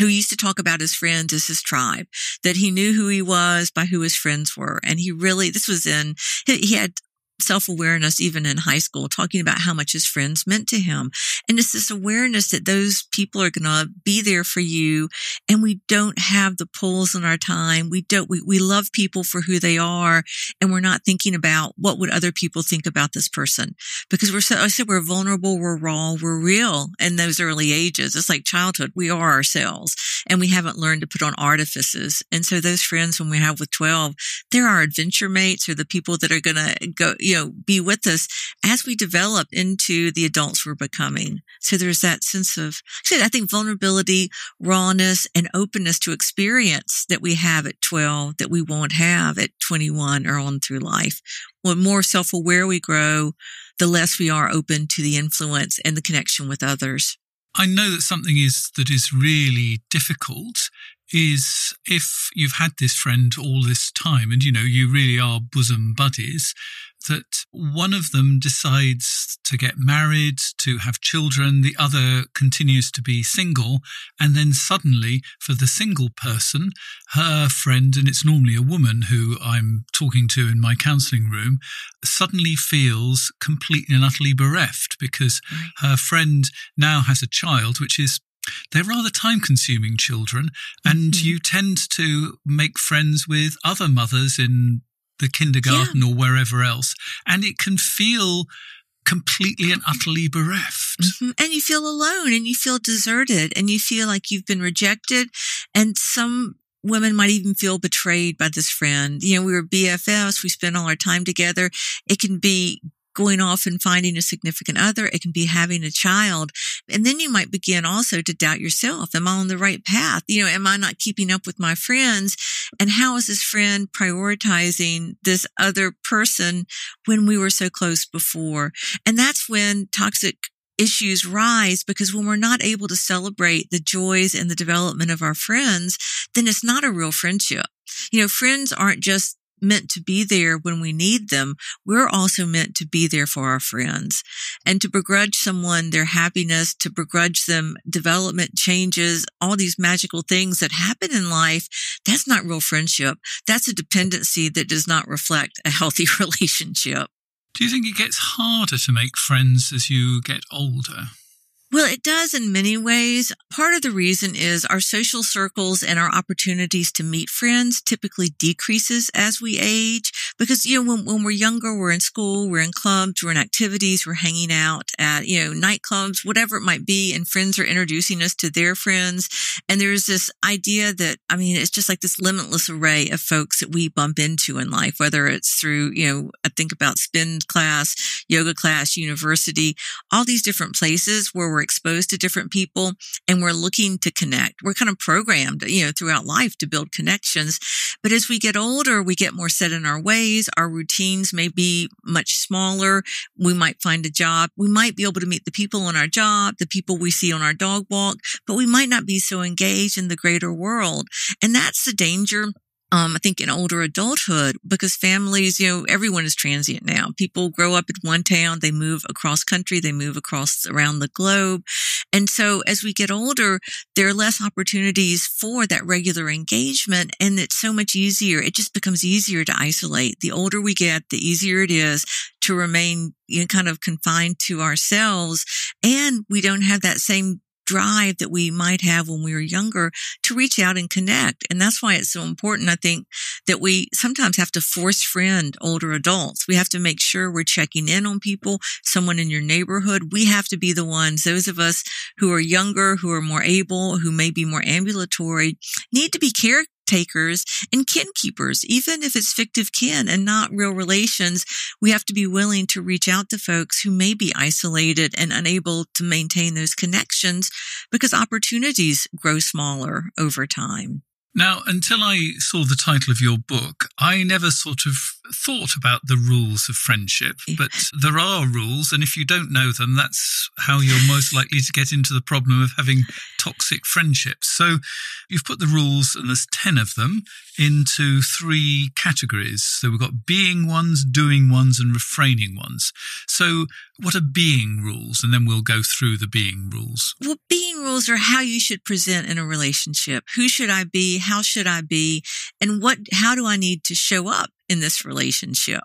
who 0.00 0.06
used 0.06 0.30
to 0.30 0.36
talk 0.36 0.58
about 0.58 0.80
his 0.80 0.94
friends 0.94 1.32
as 1.32 1.46
his 1.46 1.62
tribe, 1.62 2.06
that 2.42 2.56
he 2.56 2.70
knew 2.70 2.94
who 2.94 3.08
he 3.08 3.22
was 3.22 3.70
by 3.70 3.84
who 3.84 4.00
his 4.00 4.16
friends 4.16 4.56
were. 4.56 4.80
And 4.82 4.98
he 4.98 5.12
really, 5.12 5.50
this 5.50 5.68
was 5.68 5.86
in, 5.86 6.14
he 6.46 6.74
had 6.74 6.94
self 7.42 7.68
awareness 7.68 8.20
even 8.20 8.46
in 8.46 8.58
high 8.58 8.78
school, 8.78 9.08
talking 9.08 9.40
about 9.40 9.60
how 9.60 9.74
much 9.74 9.92
his 9.92 10.06
friends 10.06 10.46
meant 10.46 10.68
to 10.68 10.78
him. 10.78 11.10
And 11.48 11.58
it's 11.58 11.72
this 11.72 11.90
awareness 11.90 12.50
that 12.50 12.64
those 12.64 13.06
people 13.12 13.42
are 13.42 13.50
going 13.50 13.64
to 13.64 13.90
be 14.04 14.22
there 14.22 14.44
for 14.44 14.60
you. 14.60 15.08
And 15.48 15.62
we 15.62 15.80
don't 15.88 16.18
have 16.18 16.56
the 16.56 16.66
pulls 16.66 17.14
in 17.14 17.24
our 17.24 17.36
time. 17.36 17.90
We 17.90 18.02
don't, 18.02 18.28
we, 18.28 18.42
we 18.46 18.58
love 18.58 18.92
people 18.92 19.24
for 19.24 19.42
who 19.42 19.58
they 19.58 19.78
are. 19.78 20.22
And 20.60 20.70
we're 20.70 20.80
not 20.80 21.04
thinking 21.04 21.34
about 21.34 21.72
what 21.76 21.98
would 21.98 22.10
other 22.10 22.32
people 22.32 22.62
think 22.62 22.86
about 22.86 23.12
this 23.12 23.28
person 23.28 23.74
because 24.08 24.32
we're 24.32 24.40
so, 24.40 24.56
I 24.56 24.68
said, 24.68 24.88
we're 24.88 25.00
vulnerable. 25.00 25.58
We're 25.58 25.76
raw. 25.76 26.16
We're 26.20 26.38
real 26.38 26.88
in 27.00 27.16
those 27.16 27.40
early 27.40 27.72
ages. 27.72 28.14
It's 28.14 28.28
like 28.28 28.44
childhood. 28.44 28.92
We 28.94 29.10
are 29.10 29.32
ourselves 29.32 29.96
and 30.28 30.40
we 30.40 30.48
haven't 30.48 30.78
learned 30.78 31.00
to 31.02 31.06
put 31.06 31.22
on 31.22 31.34
artifices. 31.38 32.22
And 32.30 32.44
so 32.44 32.60
those 32.60 32.82
friends 32.82 33.20
when 33.20 33.30
we 33.30 33.38
have 33.38 33.60
with 33.60 33.70
12, 33.70 34.14
they're 34.50 34.66
our 34.66 34.82
adventure 34.82 35.28
mates 35.28 35.68
or 35.68 35.74
the 35.74 35.84
people 35.84 36.16
that 36.18 36.32
are 36.32 36.40
going 36.40 36.56
to 36.56 36.86
go, 36.88 37.14
you 37.18 37.29
know, 37.34 37.50
be 37.50 37.80
with 37.80 38.06
us 38.06 38.28
as 38.64 38.86
we 38.86 38.94
develop 38.94 39.48
into 39.52 40.10
the 40.12 40.24
adults 40.24 40.64
we're 40.64 40.74
becoming. 40.74 41.40
So 41.60 41.76
there's 41.76 42.00
that 42.00 42.24
sense 42.24 42.56
of, 42.56 42.80
I 43.12 43.28
think 43.28 43.50
vulnerability, 43.50 44.30
rawness, 44.58 45.26
and 45.34 45.48
openness 45.54 45.98
to 46.00 46.12
experience 46.12 47.04
that 47.08 47.20
we 47.20 47.34
have 47.34 47.66
at 47.66 47.80
12 47.80 48.36
that 48.38 48.50
we 48.50 48.62
won't 48.62 48.92
have 48.92 49.38
at 49.38 49.50
21 49.66 50.26
or 50.26 50.38
on 50.38 50.60
through 50.60 50.78
life. 50.78 51.20
When 51.62 51.78
more 51.78 52.02
self-aware 52.02 52.66
we 52.66 52.80
grow, 52.80 53.32
the 53.78 53.86
less 53.86 54.18
we 54.18 54.30
are 54.30 54.50
open 54.50 54.86
to 54.88 55.02
the 55.02 55.16
influence 55.16 55.78
and 55.84 55.96
the 55.96 56.02
connection 56.02 56.48
with 56.48 56.62
others. 56.62 57.18
I 57.56 57.66
know 57.66 57.90
that 57.90 58.02
something 58.02 58.36
is 58.36 58.70
that 58.76 58.90
is 58.90 59.12
really 59.12 59.82
difficult 59.90 60.70
is 61.12 61.74
if 61.86 62.30
you've 62.36 62.58
had 62.58 62.70
this 62.78 62.94
friend 62.94 63.32
all 63.36 63.64
this 63.64 63.90
time 63.90 64.30
and 64.30 64.44
you 64.44 64.52
know 64.52 64.60
you 64.60 64.88
really 64.90 65.18
are 65.18 65.40
bosom 65.40 65.92
buddies 65.96 66.54
that 67.08 67.44
one 67.50 67.92
of 67.92 68.10
them 68.12 68.38
decides 68.40 69.38
to 69.44 69.56
get 69.56 69.74
married, 69.76 70.38
to 70.58 70.78
have 70.78 71.00
children, 71.00 71.62
the 71.62 71.76
other 71.78 72.24
continues 72.34 72.90
to 72.92 73.02
be 73.02 73.22
single, 73.22 73.80
and 74.20 74.34
then 74.34 74.52
suddenly, 74.52 75.22
for 75.40 75.54
the 75.54 75.66
single 75.66 76.08
person, 76.16 76.70
her 77.14 77.48
friend, 77.48 77.96
and 77.96 78.06
it's 78.06 78.24
normally 78.24 78.56
a 78.56 78.62
woman 78.62 79.02
who 79.10 79.36
I'm 79.42 79.84
talking 79.92 80.28
to 80.28 80.48
in 80.48 80.60
my 80.60 80.74
counseling 80.74 81.30
room, 81.30 81.58
suddenly 82.04 82.54
feels 82.54 83.32
completely 83.40 83.94
and 83.94 84.04
utterly 84.04 84.34
bereft 84.34 84.96
because 85.00 85.40
her 85.78 85.96
friend 85.96 86.44
now 86.76 87.02
has 87.06 87.22
a 87.22 87.28
child, 87.28 87.80
which 87.80 87.98
is 87.98 88.20
they're 88.72 88.84
rather 88.84 89.10
time 89.10 89.40
consuming 89.40 89.96
children, 89.96 90.50
and 90.84 91.12
mm-hmm. 91.12 91.26
you 91.26 91.38
tend 91.38 91.78
to 91.90 92.38
make 92.44 92.78
friends 92.78 93.26
with 93.28 93.56
other 93.64 93.88
mothers 93.88 94.38
in 94.38 94.82
the 95.20 95.28
kindergarten 95.28 96.02
yeah. 96.02 96.08
or 96.08 96.14
wherever 96.14 96.62
else, 96.62 96.94
and 97.26 97.44
it 97.44 97.58
can 97.58 97.76
feel 97.76 98.44
completely 99.04 99.72
and 99.72 99.82
utterly 99.88 100.28
bereft. 100.28 101.00
Mm-hmm. 101.00 101.30
And 101.38 101.52
you 101.52 101.60
feel 101.60 101.86
alone 101.86 102.32
and 102.32 102.46
you 102.46 102.54
feel 102.54 102.78
deserted 102.78 103.52
and 103.56 103.70
you 103.70 103.78
feel 103.78 104.06
like 104.06 104.30
you've 104.30 104.46
been 104.46 104.60
rejected. 104.60 105.28
And 105.74 105.96
some 105.96 106.56
women 106.82 107.14
might 107.14 107.30
even 107.30 107.54
feel 107.54 107.78
betrayed 107.78 108.38
by 108.38 108.48
this 108.54 108.70
friend. 108.70 109.22
You 109.22 109.40
know, 109.40 109.46
we 109.46 109.52
were 109.52 109.62
BFFs. 109.62 110.42
We 110.42 110.48
spent 110.48 110.76
all 110.76 110.86
our 110.86 110.96
time 110.96 111.24
together. 111.24 111.70
It 112.08 112.18
can 112.20 112.38
be 112.38 112.82
going 113.20 113.40
off 113.40 113.66
and 113.66 113.82
finding 113.82 114.16
a 114.16 114.22
significant 114.22 114.78
other. 114.78 115.06
It 115.06 115.20
can 115.20 115.32
be 115.32 115.46
having 115.46 115.84
a 115.84 115.90
child. 115.90 116.52
And 116.88 117.04
then 117.04 117.20
you 117.20 117.30
might 117.30 117.50
begin 117.50 117.84
also 117.84 118.22
to 118.22 118.34
doubt 118.34 118.60
yourself. 118.60 119.14
Am 119.14 119.28
I 119.28 119.32
on 119.32 119.48
the 119.48 119.58
right 119.58 119.84
path? 119.84 120.22
You 120.26 120.44
know, 120.44 120.50
am 120.50 120.66
I 120.66 120.76
not 120.76 120.98
keeping 120.98 121.30
up 121.30 121.46
with 121.46 121.58
my 121.58 121.74
friends? 121.74 122.36
And 122.78 122.90
how 122.90 123.16
is 123.16 123.26
this 123.26 123.42
friend 123.42 123.88
prioritizing 123.92 125.16
this 125.22 125.46
other 125.58 125.92
person 126.02 126.66
when 127.06 127.26
we 127.26 127.36
were 127.36 127.50
so 127.50 127.68
close 127.68 128.06
before? 128.06 128.72
And 129.04 129.18
that's 129.18 129.48
when 129.48 129.88
toxic 129.92 130.36
issues 130.78 131.26
rise 131.26 131.84
because 131.84 132.14
when 132.14 132.26
we're 132.26 132.36
not 132.36 132.64
able 132.64 132.88
to 132.88 132.96
celebrate 132.96 133.68
the 133.70 133.80
joys 133.80 134.34
and 134.34 134.50
the 134.50 134.54
development 134.54 135.10
of 135.10 135.20
our 135.20 135.34
friends, 135.34 135.98
then 136.34 136.48
it's 136.48 136.64
not 136.64 136.84
a 136.84 136.90
real 136.90 137.12
friendship. 137.12 137.66
You 138.10 138.22
know, 138.22 138.28
friends 138.28 138.72
aren't 138.72 139.00
just 139.00 139.36
meant 139.62 139.88
to 139.90 140.02
be 140.02 140.24
there 140.24 140.56
when 140.56 140.80
we 140.80 140.92
need 140.92 141.30
them, 141.30 141.56
we're 141.84 142.08
also 142.08 142.46
meant 142.46 142.74
to 142.76 142.86
be 142.86 143.06
there 143.06 143.26
for 143.26 143.48
our 143.48 143.60
friends. 143.60 144.22
And 144.64 144.80
to 144.80 144.88
begrudge 144.88 145.36
someone 145.36 145.90
their 145.90 146.06
happiness, 146.06 146.74
to 146.76 146.90
begrudge 146.90 147.46
them 147.46 147.76
development 147.88 148.56
changes, 148.56 149.26
all 149.40 149.56
these 149.56 149.78
magical 149.78 150.22
things 150.22 150.60
that 150.60 150.72
happen 150.72 151.10
in 151.12 151.30
life, 151.30 151.68
that's 152.04 152.28
not 152.28 152.44
real 152.44 152.60
friendship. 152.60 153.18
That's 153.46 153.68
a 153.68 153.74
dependency 153.74 154.48
that 154.48 154.68
does 154.68 154.86
not 154.86 155.08
reflect 155.08 155.60
a 155.64 155.70
healthy 155.70 156.06
relationship. 156.20 157.08
Do 157.54 157.64
you 157.64 157.70
think 157.70 157.86
it 157.86 157.96
gets 157.96 158.16
harder 158.18 158.78
to 158.78 158.92
make 158.92 159.16
friends 159.16 159.72
as 159.74 159.90
you 159.90 160.22
get 160.22 160.42
older? 160.52 161.08
Well, 161.72 161.86
it 161.86 162.02
does 162.02 162.34
in 162.34 162.52
many 162.52 162.76
ways. 162.76 163.32
Part 163.48 163.74
of 163.74 163.82
the 163.82 163.92
reason 163.92 164.32
is 164.34 164.64
our 164.64 164.80
social 164.80 165.22
circles 165.22 165.84
and 165.84 166.00
our 166.00 166.12
opportunities 166.12 166.90
to 166.92 167.04
meet 167.04 167.30
friends 167.30 167.80
typically 167.80 168.30
decreases 168.40 169.08
as 169.14 169.40
we 169.40 169.56
age 169.60 170.10
because, 170.36 170.66
you 170.66 170.82
know, 170.82 170.94
when, 170.96 171.04
when 171.04 171.22
we're 171.22 171.30
younger, 171.30 171.78
we're 171.78 171.92
in 171.92 172.00
school, 172.00 172.50
we're 172.50 172.62
in 172.62 172.72
clubs, 172.72 173.22
we're 173.22 173.30
in 173.30 173.36
activities, 173.36 174.04
we're 174.04 174.14
hanging 174.14 174.50
out 174.50 174.90
at, 174.98 175.28
you 175.28 175.44
know, 175.44 175.52
nightclubs, 175.52 176.24
whatever 176.26 176.56
it 176.56 176.62
might 176.62 176.84
be. 176.84 177.14
And 177.14 177.28
friends 177.28 177.56
are 177.60 177.64
introducing 177.64 178.20
us 178.20 178.34
to 178.36 178.50
their 178.50 178.74
friends. 178.74 179.28
And 179.68 179.80
there's 179.80 180.06
this 180.06 180.28
idea 180.44 180.92
that, 180.94 181.18
I 181.28 181.36
mean, 181.36 181.56
it's 181.56 181.70
just 181.70 181.88
like 181.88 182.00
this 182.00 182.18
limitless 182.18 182.68
array 182.68 183.10
of 183.10 183.20
folks 183.20 183.60
that 183.60 183.72
we 183.72 183.88
bump 183.88 184.18
into 184.18 184.58
in 184.58 184.70
life, 184.70 184.94
whether 184.98 185.28
it's 185.28 185.54
through, 185.60 185.92
you 185.94 186.12
know, 186.12 186.30
I 186.44 186.48
think 186.48 186.72
about 186.72 186.98
spin 186.98 187.38
class, 187.46 187.94
yoga 188.28 188.54
class, 188.54 188.96
university, 188.96 189.76
all 190.12 190.24
these 190.24 190.42
different 190.42 190.74
places 190.74 191.30
where 191.32 191.48
we're 191.48 191.59
we're 191.60 191.64
exposed 191.64 192.08
to 192.08 192.16
different 192.16 192.50
people 192.50 192.92
and 193.28 193.42
we're 193.42 193.52
looking 193.52 193.98
to 193.98 194.10
connect. 194.10 194.62
We're 194.62 194.72
kind 194.72 194.88
of 194.88 194.98
programmed, 194.98 195.62
you 195.66 195.84
know, 195.84 195.92
throughout 195.92 196.24
life 196.24 196.56
to 196.58 196.66
build 196.66 196.90
connections. 196.90 197.58
But 198.02 198.12
as 198.12 198.30
we 198.30 198.38
get 198.38 198.56
older, 198.56 199.02
we 199.02 199.14
get 199.14 199.34
more 199.34 199.50
set 199.50 199.70
in 199.70 199.84
our 199.84 200.00
ways. 200.00 200.48
Our 200.56 200.70
routines 200.70 201.34
may 201.34 201.48
be 201.48 201.90
much 202.02 202.36
smaller. 202.36 203.02
We 203.38 203.52
might 203.52 203.82
find 203.82 204.06
a 204.06 204.10
job. 204.10 204.48
We 204.56 204.68
might 204.68 204.96
be 204.96 205.02
able 205.02 205.20
to 205.20 205.26
meet 205.26 205.44
the 205.44 205.50
people 205.50 205.82
on 205.82 205.96
our 205.96 206.06
job, 206.06 206.54
the 206.58 206.66
people 206.66 206.96
we 206.96 207.10
see 207.10 207.30
on 207.30 207.42
our 207.42 207.52
dog 207.52 207.84
walk, 207.90 208.16
but 208.46 208.54
we 208.54 208.66
might 208.66 208.88
not 208.88 209.04
be 209.04 209.18
so 209.18 209.42
engaged 209.42 209.98
in 209.98 210.08
the 210.08 210.16
greater 210.16 210.52
world. 210.52 211.08
And 211.42 211.54
that's 211.54 211.84
the 211.84 211.92
danger 211.92 212.46
um, 212.92 213.14
I 213.14 213.18
think 213.18 213.40
in 213.40 213.48
older 213.48 213.82
adulthood, 213.82 214.56
because 214.66 214.96
families, 214.96 215.60
you 215.60 215.68
know, 215.68 215.86
everyone 215.88 216.24
is 216.24 216.34
transient 216.34 216.84
now. 216.84 217.08
People 217.16 217.50
grow 217.50 217.74
up 217.74 217.84
in 217.88 218.08
one 218.08 218.22
town, 218.22 218.58
they 218.60 218.72
move 218.72 219.04
across 219.08 219.44
country, 219.44 219.80
they 219.80 219.92
move 219.92 220.16
across 220.16 220.66
around 220.66 220.98
the 220.98 221.08
globe. 221.08 221.62
And 222.12 222.28
so 222.28 222.62
as 222.66 222.82
we 222.82 222.92
get 222.92 223.10
older, 223.10 223.60
there 223.94 224.08
are 224.08 224.14
less 224.14 224.42
opportunities 224.44 225.26
for 225.26 225.66
that 225.66 225.86
regular 225.86 226.28
engagement. 226.28 227.14
And 227.20 227.38
it's 227.38 227.60
so 227.60 227.72
much 227.72 227.94
easier. 227.94 228.40
It 228.40 228.54
just 228.54 228.74
becomes 228.74 229.04
easier 229.04 229.44
to 229.44 229.54
isolate. 229.56 230.20
The 230.20 230.32
older 230.32 230.60
we 230.60 230.74
get, 230.74 231.04
the 231.10 231.18
easier 231.18 231.62
it 231.62 231.70
is 231.70 232.04
to 232.42 232.54
remain 232.54 233.14
you 233.28 233.40
know, 233.40 233.46
kind 233.46 233.68
of 233.68 233.80
confined 233.80 234.38
to 234.40 234.60
ourselves. 234.60 235.44
And 235.84 236.24
we 236.28 236.40
don't 236.40 236.62
have 236.62 236.80
that 236.82 236.98
same 236.98 237.40
drive 237.70 238.18
that 238.18 238.30
we 238.30 238.50
might 238.50 238.80
have 238.80 239.08
when 239.08 239.22
we 239.22 239.32
were 239.32 239.40
younger 239.40 239.92
to 240.24 240.34
reach 240.34 240.58
out 240.58 240.76
and 240.76 240.90
connect. 240.90 241.46
And 241.48 241.60
that's 241.60 241.80
why 241.80 241.94
it's 241.94 242.12
so 242.12 242.22
important. 242.22 242.68
I 242.68 242.74
think 242.74 243.06
that 243.46 243.60
we 243.60 243.88
sometimes 243.94 244.36
have 244.38 244.50
to 244.52 244.60
force 244.60 245.02
friend 245.04 245.56
older 245.60 245.92
adults. 245.92 246.48
We 246.48 246.56
have 246.56 246.68
to 246.70 246.80
make 246.80 247.00
sure 247.00 247.30
we're 247.30 247.44
checking 247.44 247.88
in 247.88 248.06
on 248.06 248.18
people, 248.18 248.58
someone 248.82 249.20
in 249.20 249.30
your 249.30 249.40
neighborhood. 249.40 250.12
We 250.12 250.24
have 250.26 250.48
to 250.48 250.56
be 250.56 250.72
the 250.72 250.84
ones, 250.84 251.22
those 251.22 251.46
of 251.46 251.58
us 251.60 251.84
who 252.18 252.32
are 252.32 252.40
younger, 252.40 252.96
who 252.96 253.12
are 253.12 253.22
more 253.22 253.42
able, 253.42 253.98
who 253.98 254.10
may 254.10 254.30
be 254.32 254.44
more 254.44 254.62
ambulatory, 254.64 255.56
need 255.92 256.12
to 256.12 256.18
be 256.18 256.32
care 256.32 256.64
takers 256.90 257.44
and 257.72 257.86
kin 257.86 258.06
keepers, 258.14 258.64
even 258.64 259.02
if 259.02 259.14
it's 259.14 259.32
fictive 259.32 259.72
kin 259.72 260.08
and 260.08 260.24
not 260.24 260.50
real 260.52 260.72
relations. 260.72 261.44
We 261.80 261.92
have 261.92 262.04
to 262.06 262.12
be 262.12 262.26
willing 262.26 262.66
to 262.68 262.82
reach 262.82 263.08
out 263.08 263.28
to 263.30 263.38
folks 263.38 263.80
who 263.82 263.90
may 263.90 264.14
be 264.14 264.32
isolated 264.34 265.14
and 265.16 265.32
unable 265.32 265.86
to 265.94 266.02
maintain 266.02 266.54
those 266.54 266.74
connections 266.74 267.50
because 267.92 268.12
opportunities 268.12 269.06
grow 269.16 269.38
smaller 269.38 270.04
over 270.18 270.46
time. 270.46 271.02
Now, 271.34 271.60
until 271.66 272.02
I 272.02 272.32
saw 272.38 272.64
the 272.64 272.80
title 272.82 273.12
of 273.12 273.20
your 273.20 273.38
book, 273.38 273.86
I 273.98 274.24
never 274.24 274.50
sort 274.50 274.84
of 274.86 274.94
thought 275.32 275.76
about 275.76 276.00
the 276.04 276.16
rules 276.16 276.68
of 276.68 276.74
friendship, 276.74 277.36
but 277.58 277.70
there 278.00 278.18
are 278.18 278.46
rules. 278.46 278.92
And 278.92 279.02
if 279.02 279.16
you 279.16 279.24
don't 279.24 279.52
know 279.52 279.70
them, 279.72 279.94
that's 279.94 280.50
how 280.58 280.80
you're 280.80 281.06
most 281.06 281.34
likely 281.34 281.60
to 281.60 281.72
get 281.72 281.92
into 281.92 282.12
the 282.12 282.20
problem 282.20 282.60
of 282.62 282.72
having 282.76 283.02
toxic 283.38 283.86
friendships. 283.86 284.48
So 284.48 284.78
you've 285.28 285.44
put 285.44 285.60
the 285.60 285.66
rules, 285.66 286.16
and 286.16 286.28
there's 286.28 286.46
10 286.52 286.78
of 286.78 286.94
them, 286.94 287.22
into 287.58 288.22
three 288.22 288.90
categories. 288.96 289.62
So 289.62 289.90
we've 289.90 290.00
got 290.00 290.26
being 290.26 290.66
ones, 290.66 291.04
doing 291.04 291.50
ones, 291.50 291.78
and 291.78 291.94
refraining 291.94 292.56
ones. 292.56 292.92
So 293.28 293.66
what 294.02 294.14
are 294.14 294.20
being 294.20 294.80
rules? 294.82 295.22
And 295.22 295.32
then 295.32 295.46
we'll 295.46 295.62
go 295.62 295.82
through 295.82 296.16
the 296.16 296.26
being 296.26 296.70
rules. 296.72 297.14
Well, 297.20 297.36
being 297.48 297.69
rules 297.80 298.08
are 298.08 298.16
how 298.16 298.40
you 298.40 298.60
should 298.60 298.84
present 298.84 299.28
in 299.28 299.38
a 299.38 299.44
relationship. 299.44 300.24
Who 300.36 300.48
should 300.48 300.70
I 300.70 300.84
be? 300.84 301.18
How 301.18 301.42
should 301.42 301.66
I 301.66 301.80
be? 301.80 302.22
And 302.60 302.82
what, 302.82 302.98
how 303.12 303.34
do 303.34 303.46
I 303.46 303.56
need 303.56 303.84
to 303.84 303.94
show 303.94 304.28
up 304.28 304.50
in 304.68 304.80
this 304.80 305.04
relationship? 305.04 305.82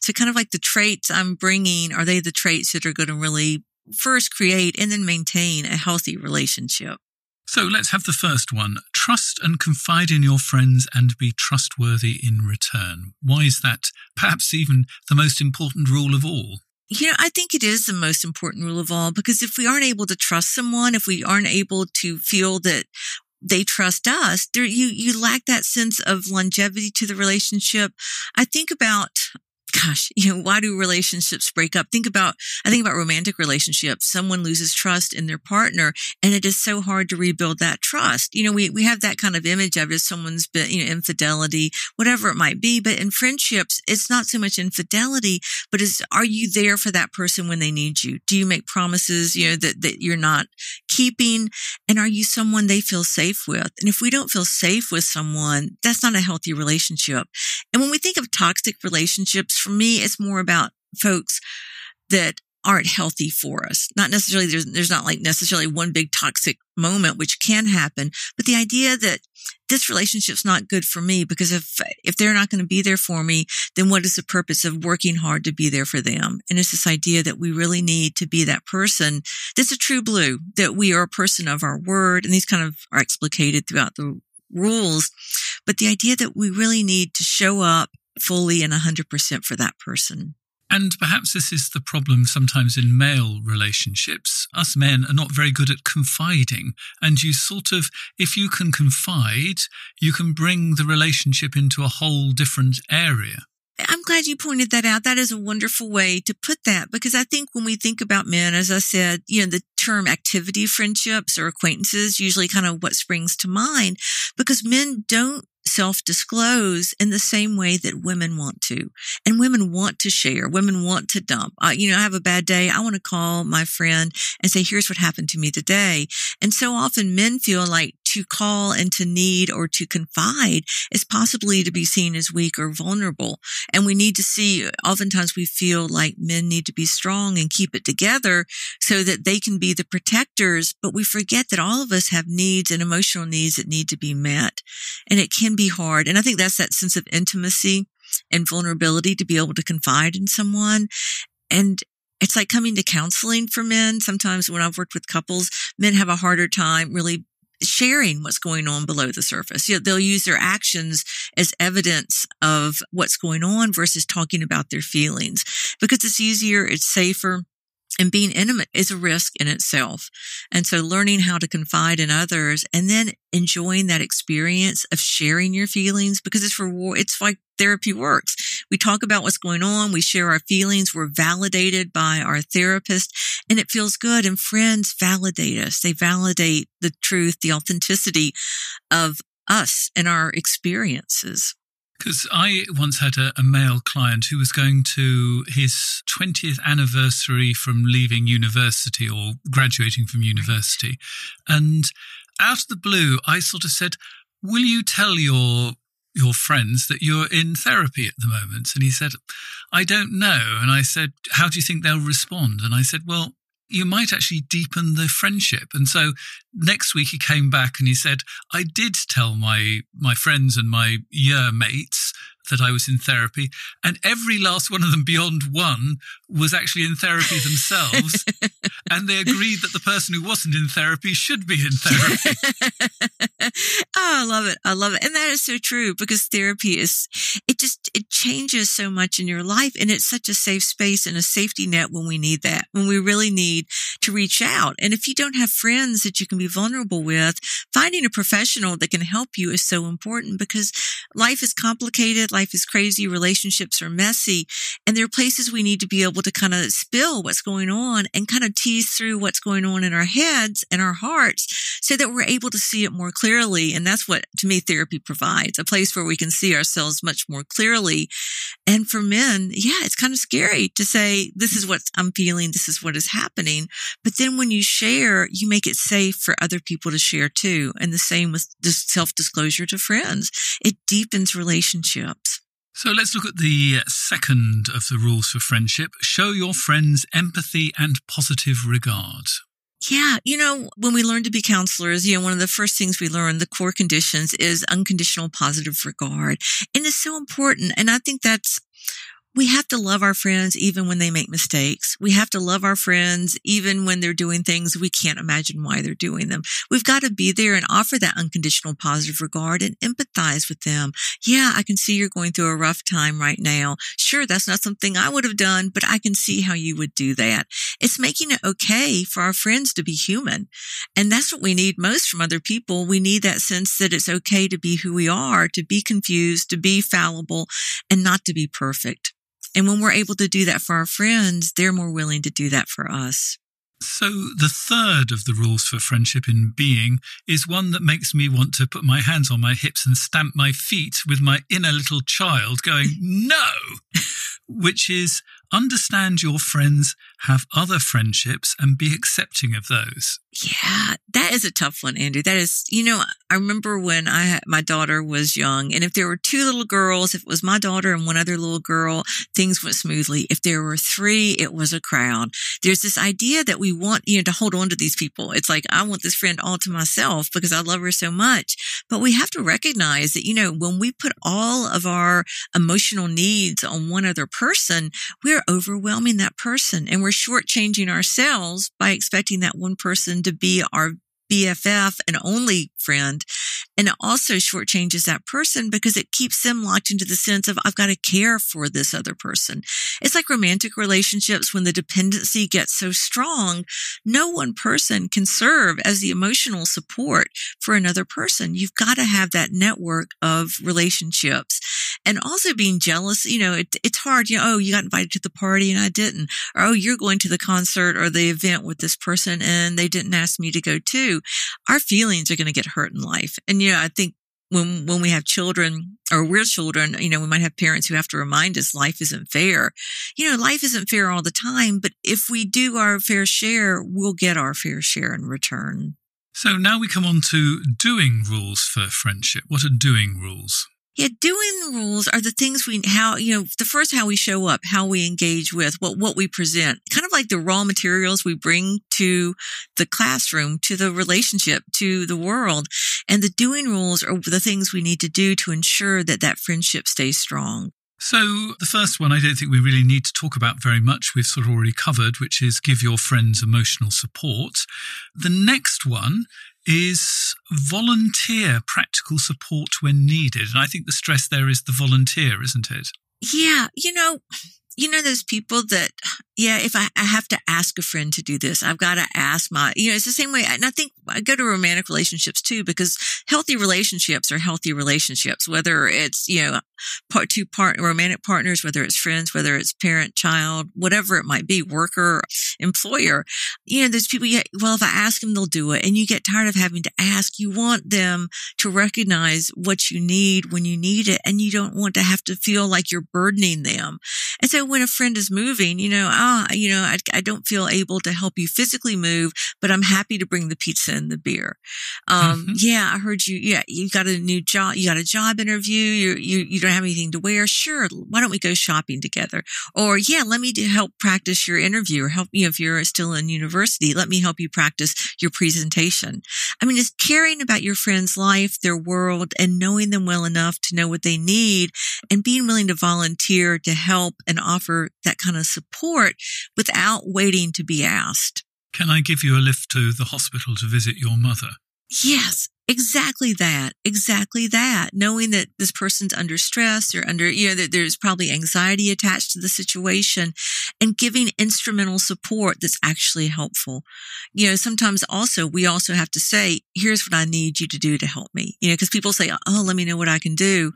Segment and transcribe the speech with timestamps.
[0.00, 3.08] So kind of like the traits I'm bringing, are they the traits that are going
[3.08, 3.64] to really
[3.96, 6.98] first create and then maintain a healthy relationship?
[7.46, 8.76] So let's have the first one.
[8.92, 13.12] Trust and confide in your friends and be trustworthy in return.
[13.22, 16.60] Why is that perhaps even the most important rule of all?
[16.88, 19.66] You know, I think it is the most important rule of all because if we
[19.66, 22.84] aren't able to trust someone, if we aren't able to feel that
[23.40, 27.92] they trust us, there, you, you lack that sense of longevity to the relationship.
[28.36, 29.10] I think about
[29.84, 31.86] gosh, you know, why do relationships break up?
[31.90, 34.10] Think about, I think about romantic relationships.
[34.10, 38.34] Someone loses trust in their partner and it is so hard to rebuild that trust.
[38.34, 40.00] You know, we, we have that kind of image of it.
[40.00, 42.80] Someone's been, you know, infidelity, whatever it might be.
[42.80, 47.12] But in friendships, it's not so much infidelity, but is, are you there for that
[47.12, 48.18] person when they need you?
[48.26, 50.46] Do you make promises, you know, that, that you're not
[50.94, 51.48] keeping?
[51.88, 53.70] And are you someone they feel safe with?
[53.80, 57.26] And if we don't feel safe with someone, that's not a healthy relationship.
[57.72, 61.40] And when we think of toxic relationships, for me, it's more about folks
[62.10, 63.88] that aren't healthy for us.
[63.96, 68.46] Not necessarily, there's, there's not like necessarily one big toxic moment, which can happen, but
[68.46, 69.20] the idea that
[69.68, 72.96] this relationship's not good for me because if, if they're not going to be there
[72.96, 76.40] for me, then what is the purpose of working hard to be there for them?
[76.48, 79.22] And it's this idea that we really need to be that person
[79.56, 82.24] that's a true blue, that we are a person of our word.
[82.24, 84.20] And these kind of are explicated throughout the
[84.52, 85.10] rules.
[85.66, 87.90] But the idea that we really need to show up
[88.20, 90.34] fully and 100% for that person.
[90.74, 94.48] And perhaps this is the problem sometimes in male relationships.
[94.52, 96.72] Us men are not very good at confiding.
[97.00, 99.60] And you sort of, if you can confide,
[100.02, 103.44] you can bring the relationship into a whole different area.
[103.78, 105.04] I'm glad you pointed that out.
[105.04, 108.26] That is a wonderful way to put that because I think when we think about
[108.26, 112.82] men, as I said, you know, the term activity friendships or acquaintances usually kind of
[112.82, 113.98] what springs to mind
[114.36, 118.90] because men don't self disclose in the same way that women want to.
[119.26, 120.48] And women want to share.
[120.48, 121.54] Women want to dump.
[121.62, 122.70] Uh, you know, I have a bad day.
[122.70, 126.06] I want to call my friend and say, here's what happened to me today.
[126.40, 131.04] And so often men feel like to call and to need or to confide is
[131.04, 133.40] possibly to be seen as weak or vulnerable.
[133.72, 137.50] And we need to see, oftentimes we feel like men need to be strong and
[137.50, 138.46] keep it together
[138.80, 140.74] so that they can be the protectors.
[140.80, 143.98] But we forget that all of us have needs and emotional needs that need to
[143.98, 144.60] be met.
[145.10, 146.08] And it can be hard.
[146.08, 147.86] And I think that's that sense of intimacy
[148.30, 150.88] and vulnerability to be able to confide in someone.
[151.50, 151.80] And
[152.20, 154.00] it's like coming to counseling for men.
[154.00, 157.24] Sometimes when I've worked with couples, men have a harder time really
[157.62, 159.68] sharing what's going on below the surface.
[159.68, 161.04] You know, they'll use their actions
[161.36, 165.44] as evidence of what's going on versus talking about their feelings
[165.80, 167.42] because it's easier, it's safer.
[168.00, 170.08] And being intimate is a risk in itself.
[170.50, 175.54] And so learning how to confide in others and then enjoying that experience of sharing
[175.54, 178.34] your feelings because it's for, it's like therapy works.
[178.70, 179.92] We talk about what's going on.
[179.92, 180.94] We share our feelings.
[180.94, 183.14] We're validated by our therapist
[183.48, 184.26] and it feels good.
[184.26, 185.80] And friends validate us.
[185.80, 188.32] They validate the truth, the authenticity
[188.90, 189.18] of
[189.48, 191.54] us and our experiences.
[191.98, 197.54] Because I once had a, a, male client who was going to his 20th anniversary
[197.54, 200.98] from leaving university or graduating from university.
[201.48, 201.84] And
[202.40, 203.94] out of the blue, I sort of said,
[204.42, 205.72] Will you tell your
[206.14, 208.70] your friends that you're in therapy at the moment?
[208.74, 209.12] And he said,
[209.72, 210.58] I don't know.
[210.60, 212.60] And I said, How do you think they'll respond?
[212.62, 213.32] And I said, Well,
[213.68, 215.68] you might actually deepen the friendship.
[215.74, 216.12] And so
[216.54, 218.18] next week he came back and he said,
[218.52, 222.12] I did tell my, my friends and my year mates
[222.50, 223.50] that I was in therapy,
[223.82, 225.96] and every last one of them beyond one
[226.28, 228.24] was actually in therapy themselves.
[228.90, 233.30] and they agreed that the person who wasn't in therapy should be in therapy.
[233.96, 234.58] oh, I love it.
[234.64, 235.04] I love it.
[235.04, 237.08] And that is so true because therapy is,
[237.48, 239.74] it just, it changes so much in your life.
[239.80, 242.86] And it's such a safe space and a safety net when we need that, when
[242.86, 243.66] we really need
[244.02, 244.74] to reach out.
[244.80, 247.38] And if you don't have friends that you can be vulnerable with,
[247.72, 250.72] finding a professional that can help you is so important because
[251.14, 254.46] life is complicated life is crazy, relationships are messy,
[254.86, 257.70] and there are places we need to be able to kind of spill what's going
[257.70, 261.78] on and kind of tease through what's going on in our heads and our hearts
[261.80, 263.33] so that we're able to see it more clearly.
[263.40, 267.26] And that's what to me therapy provides, a place where we can see ourselves much
[267.28, 268.08] more clearly.
[268.66, 272.50] And for men, yeah, it's kind of scary to say, this is what I'm feeling.
[272.52, 273.68] This is what is happening.
[274.02, 277.72] But then when you share, you make it safe for other people to share too.
[277.80, 280.30] And the same with self disclosure to friends.
[280.64, 282.40] It deepens relationships.
[282.76, 285.92] So let's look at the second of the rules for friendship.
[286.00, 289.26] Show your friends empathy and positive regard.
[289.90, 290.18] Yeah.
[290.24, 293.00] You know, when we learn to be counselors, you know, one of the first things
[293.00, 296.38] we learn, the core conditions is unconditional positive regard.
[296.74, 297.72] And it's so important.
[297.76, 298.60] And I think that's
[299.36, 301.96] we have to love our friends even when they make mistakes.
[302.00, 305.82] We have to love our friends even when they're doing things we can't imagine why
[305.82, 306.42] they're doing them.
[306.70, 310.92] We've got to be there and offer that unconditional positive regard and empathize with them.
[311.26, 313.76] Yeah, I can see you're going through a rough time right now.
[313.98, 316.94] Sure, that's not something I would have done, but I can see how you would
[316.94, 317.46] do that.
[317.80, 320.48] It's making it okay for our friends to be human.
[320.96, 322.86] And that's what we need most from other people.
[322.86, 326.50] We need that sense that it's okay to be who we are, to be confused,
[326.50, 327.48] to be fallible,
[327.90, 329.12] and not to be perfect.
[329.54, 332.50] And when we're able to do that for our friends, they're more willing to do
[332.50, 333.38] that for us.
[333.80, 338.28] So, the third of the rules for friendship in being is one that makes me
[338.28, 341.72] want to put my hands on my hips and stamp my feet with my inner
[341.72, 343.50] little child going, no,
[344.48, 350.18] which is understand your friends have other friendships and be accepting of those?
[350.42, 352.22] Yeah, that is a tough one, Andrew.
[352.22, 355.92] That is, you know, I remember when I had, my daughter was young and if
[355.92, 359.04] there were two little girls, if it was my daughter and one other little girl,
[359.34, 360.26] things went smoothly.
[360.30, 362.30] If there were three, it was a crowd.
[362.62, 365.30] There's this idea that we want, you know, to hold on to these people.
[365.32, 368.84] It's like, I want this friend all to myself because I love her so much.
[368.90, 373.08] But we have to recognize that, you know, when we put all of our emotional
[373.08, 374.90] needs on one other person,
[375.22, 380.62] we're overwhelming that person and we're shortchanging ourselves by expecting that one person to be
[380.72, 380.92] our
[381.30, 383.24] BFF and only friend.
[383.76, 387.58] And it also shortchanges that person because it keeps them locked into the sense of,
[387.64, 389.62] I've got to care for this other person.
[390.00, 393.64] It's like romantic relationships when the dependency gets so strong,
[394.04, 397.28] no one person can serve as the emotional support
[397.60, 398.54] for another person.
[398.54, 401.60] You've got to have that network of relationships
[402.06, 403.24] and also being jealous.
[403.24, 404.30] You know, it, it's hard.
[404.30, 406.96] You know, oh, you got invited to the party and I didn't, or oh, you're
[406.96, 410.50] going to the concert or the event with this person and they didn't ask me
[410.52, 411.20] to go too.
[411.68, 413.36] Our feelings are going to get hurt in life.
[413.48, 414.14] And, you know, I think
[414.50, 417.94] when, when we have children or we're children, you know, we might have parents who
[417.94, 419.72] have to remind us life isn't fair.
[420.16, 423.82] You know, life isn't fair all the time, but if we do our fair share,
[423.82, 425.96] we'll get our fair share in return.
[426.32, 429.44] So now we come on to doing rules for friendship.
[429.48, 430.66] What are doing rules?
[430.96, 434.46] Yeah, doing rules are the things we, how, you know, the first, how we show
[434.46, 438.24] up, how we engage with, what, what we present, kind of like the raw materials
[438.24, 439.34] we bring to
[439.76, 442.68] the classroom, to the relationship, to the world.
[443.08, 446.38] And the doing rules are the things we need to do to ensure that that
[446.38, 447.72] friendship stays strong.
[447.98, 448.18] So,
[448.60, 451.12] the first one I don't think we really need to talk about very much.
[451.16, 454.66] We've sort of already covered, which is give your friends emotional support.
[455.14, 456.26] The next one
[456.66, 460.48] is volunteer practical support when needed.
[460.54, 462.88] And I think the stress there is the volunteer, isn't it?
[463.32, 463.68] Yeah.
[463.76, 464.18] You know,
[464.76, 465.90] you know, those people that,
[466.36, 469.06] yeah, if I, I have to ask a friend to do this, I've got to
[469.14, 470.42] ask my, you know, it's the same way.
[470.48, 475.48] And I think I go to romantic relationships too, because healthy relationships are healthy relationships,
[475.48, 476.60] whether it's, you know,
[477.10, 481.46] part two part romantic partners, whether it's friends, whether it's parent, child, whatever it might
[481.46, 482.22] be, worker,
[482.58, 483.24] employer.
[483.64, 485.84] You know, there's people, yeah, well, if I ask them, they'll do it.
[485.86, 487.38] And you get tired of having to ask.
[487.38, 491.20] You want them to recognize what you need when you need it.
[491.24, 493.98] And you don't want to have to feel like you're burdening them.
[494.42, 497.46] And so when a friend is moving, you know, ah, you know, I, I don't
[497.46, 501.10] feel able to help you physically move, but I'm happy to bring the pizza and
[501.10, 501.58] the beer.
[502.08, 502.52] Um, mm-hmm.
[502.58, 503.36] yeah, I heard you.
[503.36, 504.76] Yeah, you got a new job.
[504.76, 505.74] You got a job interview.
[505.74, 507.46] You, you, you don't have anything to wear.
[507.46, 507.88] Sure.
[508.08, 509.42] Why don't we go shopping together?
[509.74, 513.28] Or yeah, let me help practice your interview or help you if you're still in
[513.28, 513.94] university.
[513.94, 516.22] Let me help you practice your presentation.
[516.62, 520.60] I mean, it's caring about your friend's life, their world and knowing them well enough
[520.62, 521.70] to know what they need
[522.10, 526.14] and being willing to volunteer to help and offer that kind of support
[526.56, 528.44] without waiting to be asked.
[528.72, 531.50] Can I give you a lift to the hospital to visit your mother?
[532.02, 533.74] Yes, exactly that.
[533.84, 534.90] Exactly that.
[534.92, 539.30] Knowing that this person's under stress or under, you know, that there's probably anxiety attached
[539.32, 540.32] to the situation
[540.80, 543.82] and giving instrumental support that's actually helpful.
[544.32, 547.78] You know, sometimes also we also have to say, here's what I need you to
[547.78, 548.56] do to help me.
[548.60, 550.72] You know, because people say, oh, let me know what I can do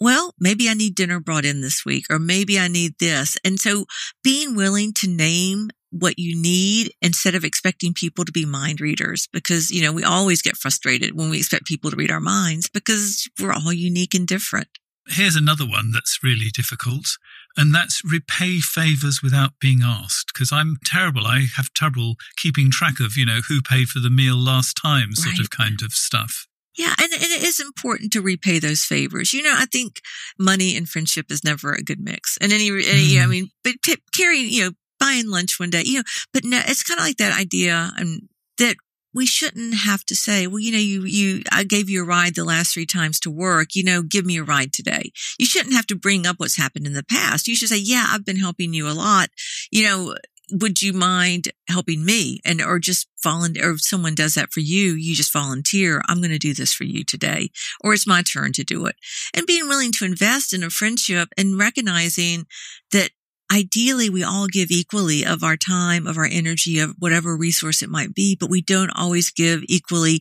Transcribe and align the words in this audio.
well, 0.00 0.34
maybe 0.38 0.68
I 0.68 0.74
need 0.74 0.94
dinner 0.94 1.20
brought 1.20 1.44
in 1.44 1.60
this 1.60 1.84
week, 1.84 2.04
or 2.10 2.18
maybe 2.18 2.58
I 2.58 2.68
need 2.68 2.94
this. 2.98 3.36
And 3.44 3.58
so 3.58 3.86
being 4.22 4.56
willing 4.56 4.92
to 4.94 5.08
name 5.08 5.70
what 5.90 6.18
you 6.18 6.36
need 6.36 6.92
instead 7.00 7.34
of 7.34 7.44
expecting 7.44 7.94
people 7.94 8.24
to 8.24 8.32
be 8.32 8.44
mind 8.44 8.80
readers, 8.80 9.28
because, 9.32 9.70
you 9.70 9.82
know, 9.82 9.92
we 9.92 10.04
always 10.04 10.42
get 10.42 10.56
frustrated 10.56 11.16
when 11.16 11.30
we 11.30 11.38
expect 11.38 11.66
people 11.66 11.90
to 11.90 11.96
read 11.96 12.10
our 12.10 12.20
minds 12.20 12.68
because 12.68 13.28
we're 13.40 13.52
all 13.52 13.72
unique 13.72 14.14
and 14.14 14.26
different. 14.26 14.68
Here's 15.08 15.36
another 15.36 15.64
one 15.64 15.92
that's 15.92 16.18
really 16.22 16.50
difficult, 16.52 17.16
and 17.56 17.72
that's 17.72 18.02
repay 18.04 18.58
favors 18.58 19.20
without 19.22 19.52
being 19.60 19.80
asked. 19.82 20.32
Because 20.34 20.52
I'm 20.52 20.78
terrible. 20.84 21.26
I 21.26 21.46
have 21.56 21.72
trouble 21.72 22.16
keeping 22.36 22.72
track 22.72 22.98
of, 23.00 23.16
you 23.16 23.24
know, 23.24 23.40
who 23.48 23.62
paid 23.62 23.88
for 23.88 24.00
the 24.00 24.10
meal 24.10 24.36
last 24.36 24.76
time, 24.76 25.14
sort 25.14 25.34
right. 25.34 25.40
of 25.40 25.50
kind 25.50 25.80
of 25.82 25.92
stuff. 25.92 26.48
Yeah, 26.76 26.94
and, 27.00 27.12
and, 27.12 27.22
it 27.22 27.42
is 27.42 27.58
important 27.58 28.12
to 28.12 28.20
repay 28.20 28.58
those 28.58 28.84
favors. 28.84 29.32
You 29.32 29.42
know, 29.42 29.54
I 29.56 29.64
think 29.66 30.00
money 30.38 30.76
and 30.76 30.88
friendship 30.88 31.30
is 31.30 31.42
never 31.42 31.72
a 31.72 31.82
good 31.82 32.00
mix. 32.00 32.36
And 32.40 32.52
any, 32.52 32.68
any 32.68 33.14
mm. 33.14 33.22
I 33.22 33.26
mean, 33.26 33.50
but 33.64 33.74
t- 33.82 33.96
carrying, 34.14 34.50
you 34.50 34.64
know, 34.64 34.70
buying 35.00 35.28
lunch 35.28 35.58
one 35.58 35.70
day, 35.70 35.82
you 35.84 35.98
know, 35.98 36.04
but 36.32 36.44
no, 36.44 36.60
it's 36.66 36.82
kind 36.82 37.00
of 37.00 37.06
like 37.06 37.16
that 37.16 37.38
idea 37.38 37.92
and 37.96 38.22
um, 38.22 38.28
that 38.58 38.76
we 39.14 39.24
shouldn't 39.24 39.74
have 39.74 40.04
to 40.04 40.14
say, 40.14 40.46
well, 40.46 40.58
you 40.58 40.70
know, 40.70 40.78
you, 40.78 41.04
you, 41.04 41.42
I 41.50 41.64
gave 41.64 41.88
you 41.88 42.02
a 42.02 42.06
ride 42.06 42.34
the 42.34 42.44
last 42.44 42.74
three 42.74 42.84
times 42.84 43.18
to 43.20 43.30
work, 43.30 43.68
you 43.74 43.82
know, 43.82 44.02
give 44.02 44.26
me 44.26 44.36
a 44.36 44.44
ride 44.44 44.74
today. 44.74 45.10
You 45.38 45.46
shouldn't 45.46 45.74
have 45.74 45.86
to 45.86 45.96
bring 45.96 46.26
up 46.26 46.36
what's 46.36 46.58
happened 46.58 46.86
in 46.86 46.92
the 46.92 47.02
past. 47.02 47.48
You 47.48 47.56
should 47.56 47.70
say, 47.70 47.78
yeah, 47.78 48.08
I've 48.10 48.26
been 48.26 48.36
helping 48.36 48.74
you 48.74 48.86
a 48.86 48.92
lot. 48.92 49.30
You 49.70 49.84
know, 49.84 50.16
would 50.50 50.80
you 50.82 50.92
mind 50.92 51.48
helping 51.68 52.04
me? 52.04 52.40
And 52.44 52.62
or 52.62 52.78
just 52.78 53.08
volunteer 53.22 53.72
if 53.72 53.82
someone 53.82 54.14
does 54.14 54.34
that 54.34 54.52
for 54.52 54.60
you 54.60 54.92
you 54.92 55.12
just 55.12 55.32
volunteer 55.32 56.00
i'm 56.08 56.18
going 56.18 56.30
to 56.30 56.38
do 56.38 56.54
this 56.54 56.72
for 56.72 56.84
you 56.84 57.02
today 57.02 57.50
or 57.82 57.92
it's 57.92 58.06
my 58.06 58.22
turn 58.22 58.52
to 58.52 58.62
do 58.62 58.86
it. 58.86 58.94
And 59.34 59.46
being 59.46 59.68
willing 59.68 59.90
to 59.92 60.04
invest 60.04 60.52
in 60.52 60.62
a 60.62 60.70
friendship 60.70 61.30
and 61.36 61.58
recognizing 61.58 62.46
that 62.92 63.10
ideally 63.52 64.08
we 64.08 64.22
all 64.22 64.46
give 64.46 64.70
equally 64.70 65.24
of 65.24 65.42
our 65.42 65.56
time 65.56 66.06
of 66.06 66.16
our 66.16 66.28
energy 66.30 66.78
of 66.78 66.94
whatever 66.98 67.36
resource 67.36 67.82
it 67.82 67.88
might 67.88 68.14
be 68.14 68.36
but 68.38 68.50
we 68.50 68.60
don't 68.60 68.90
always 68.90 69.30
give 69.30 69.62
equally 69.68 70.20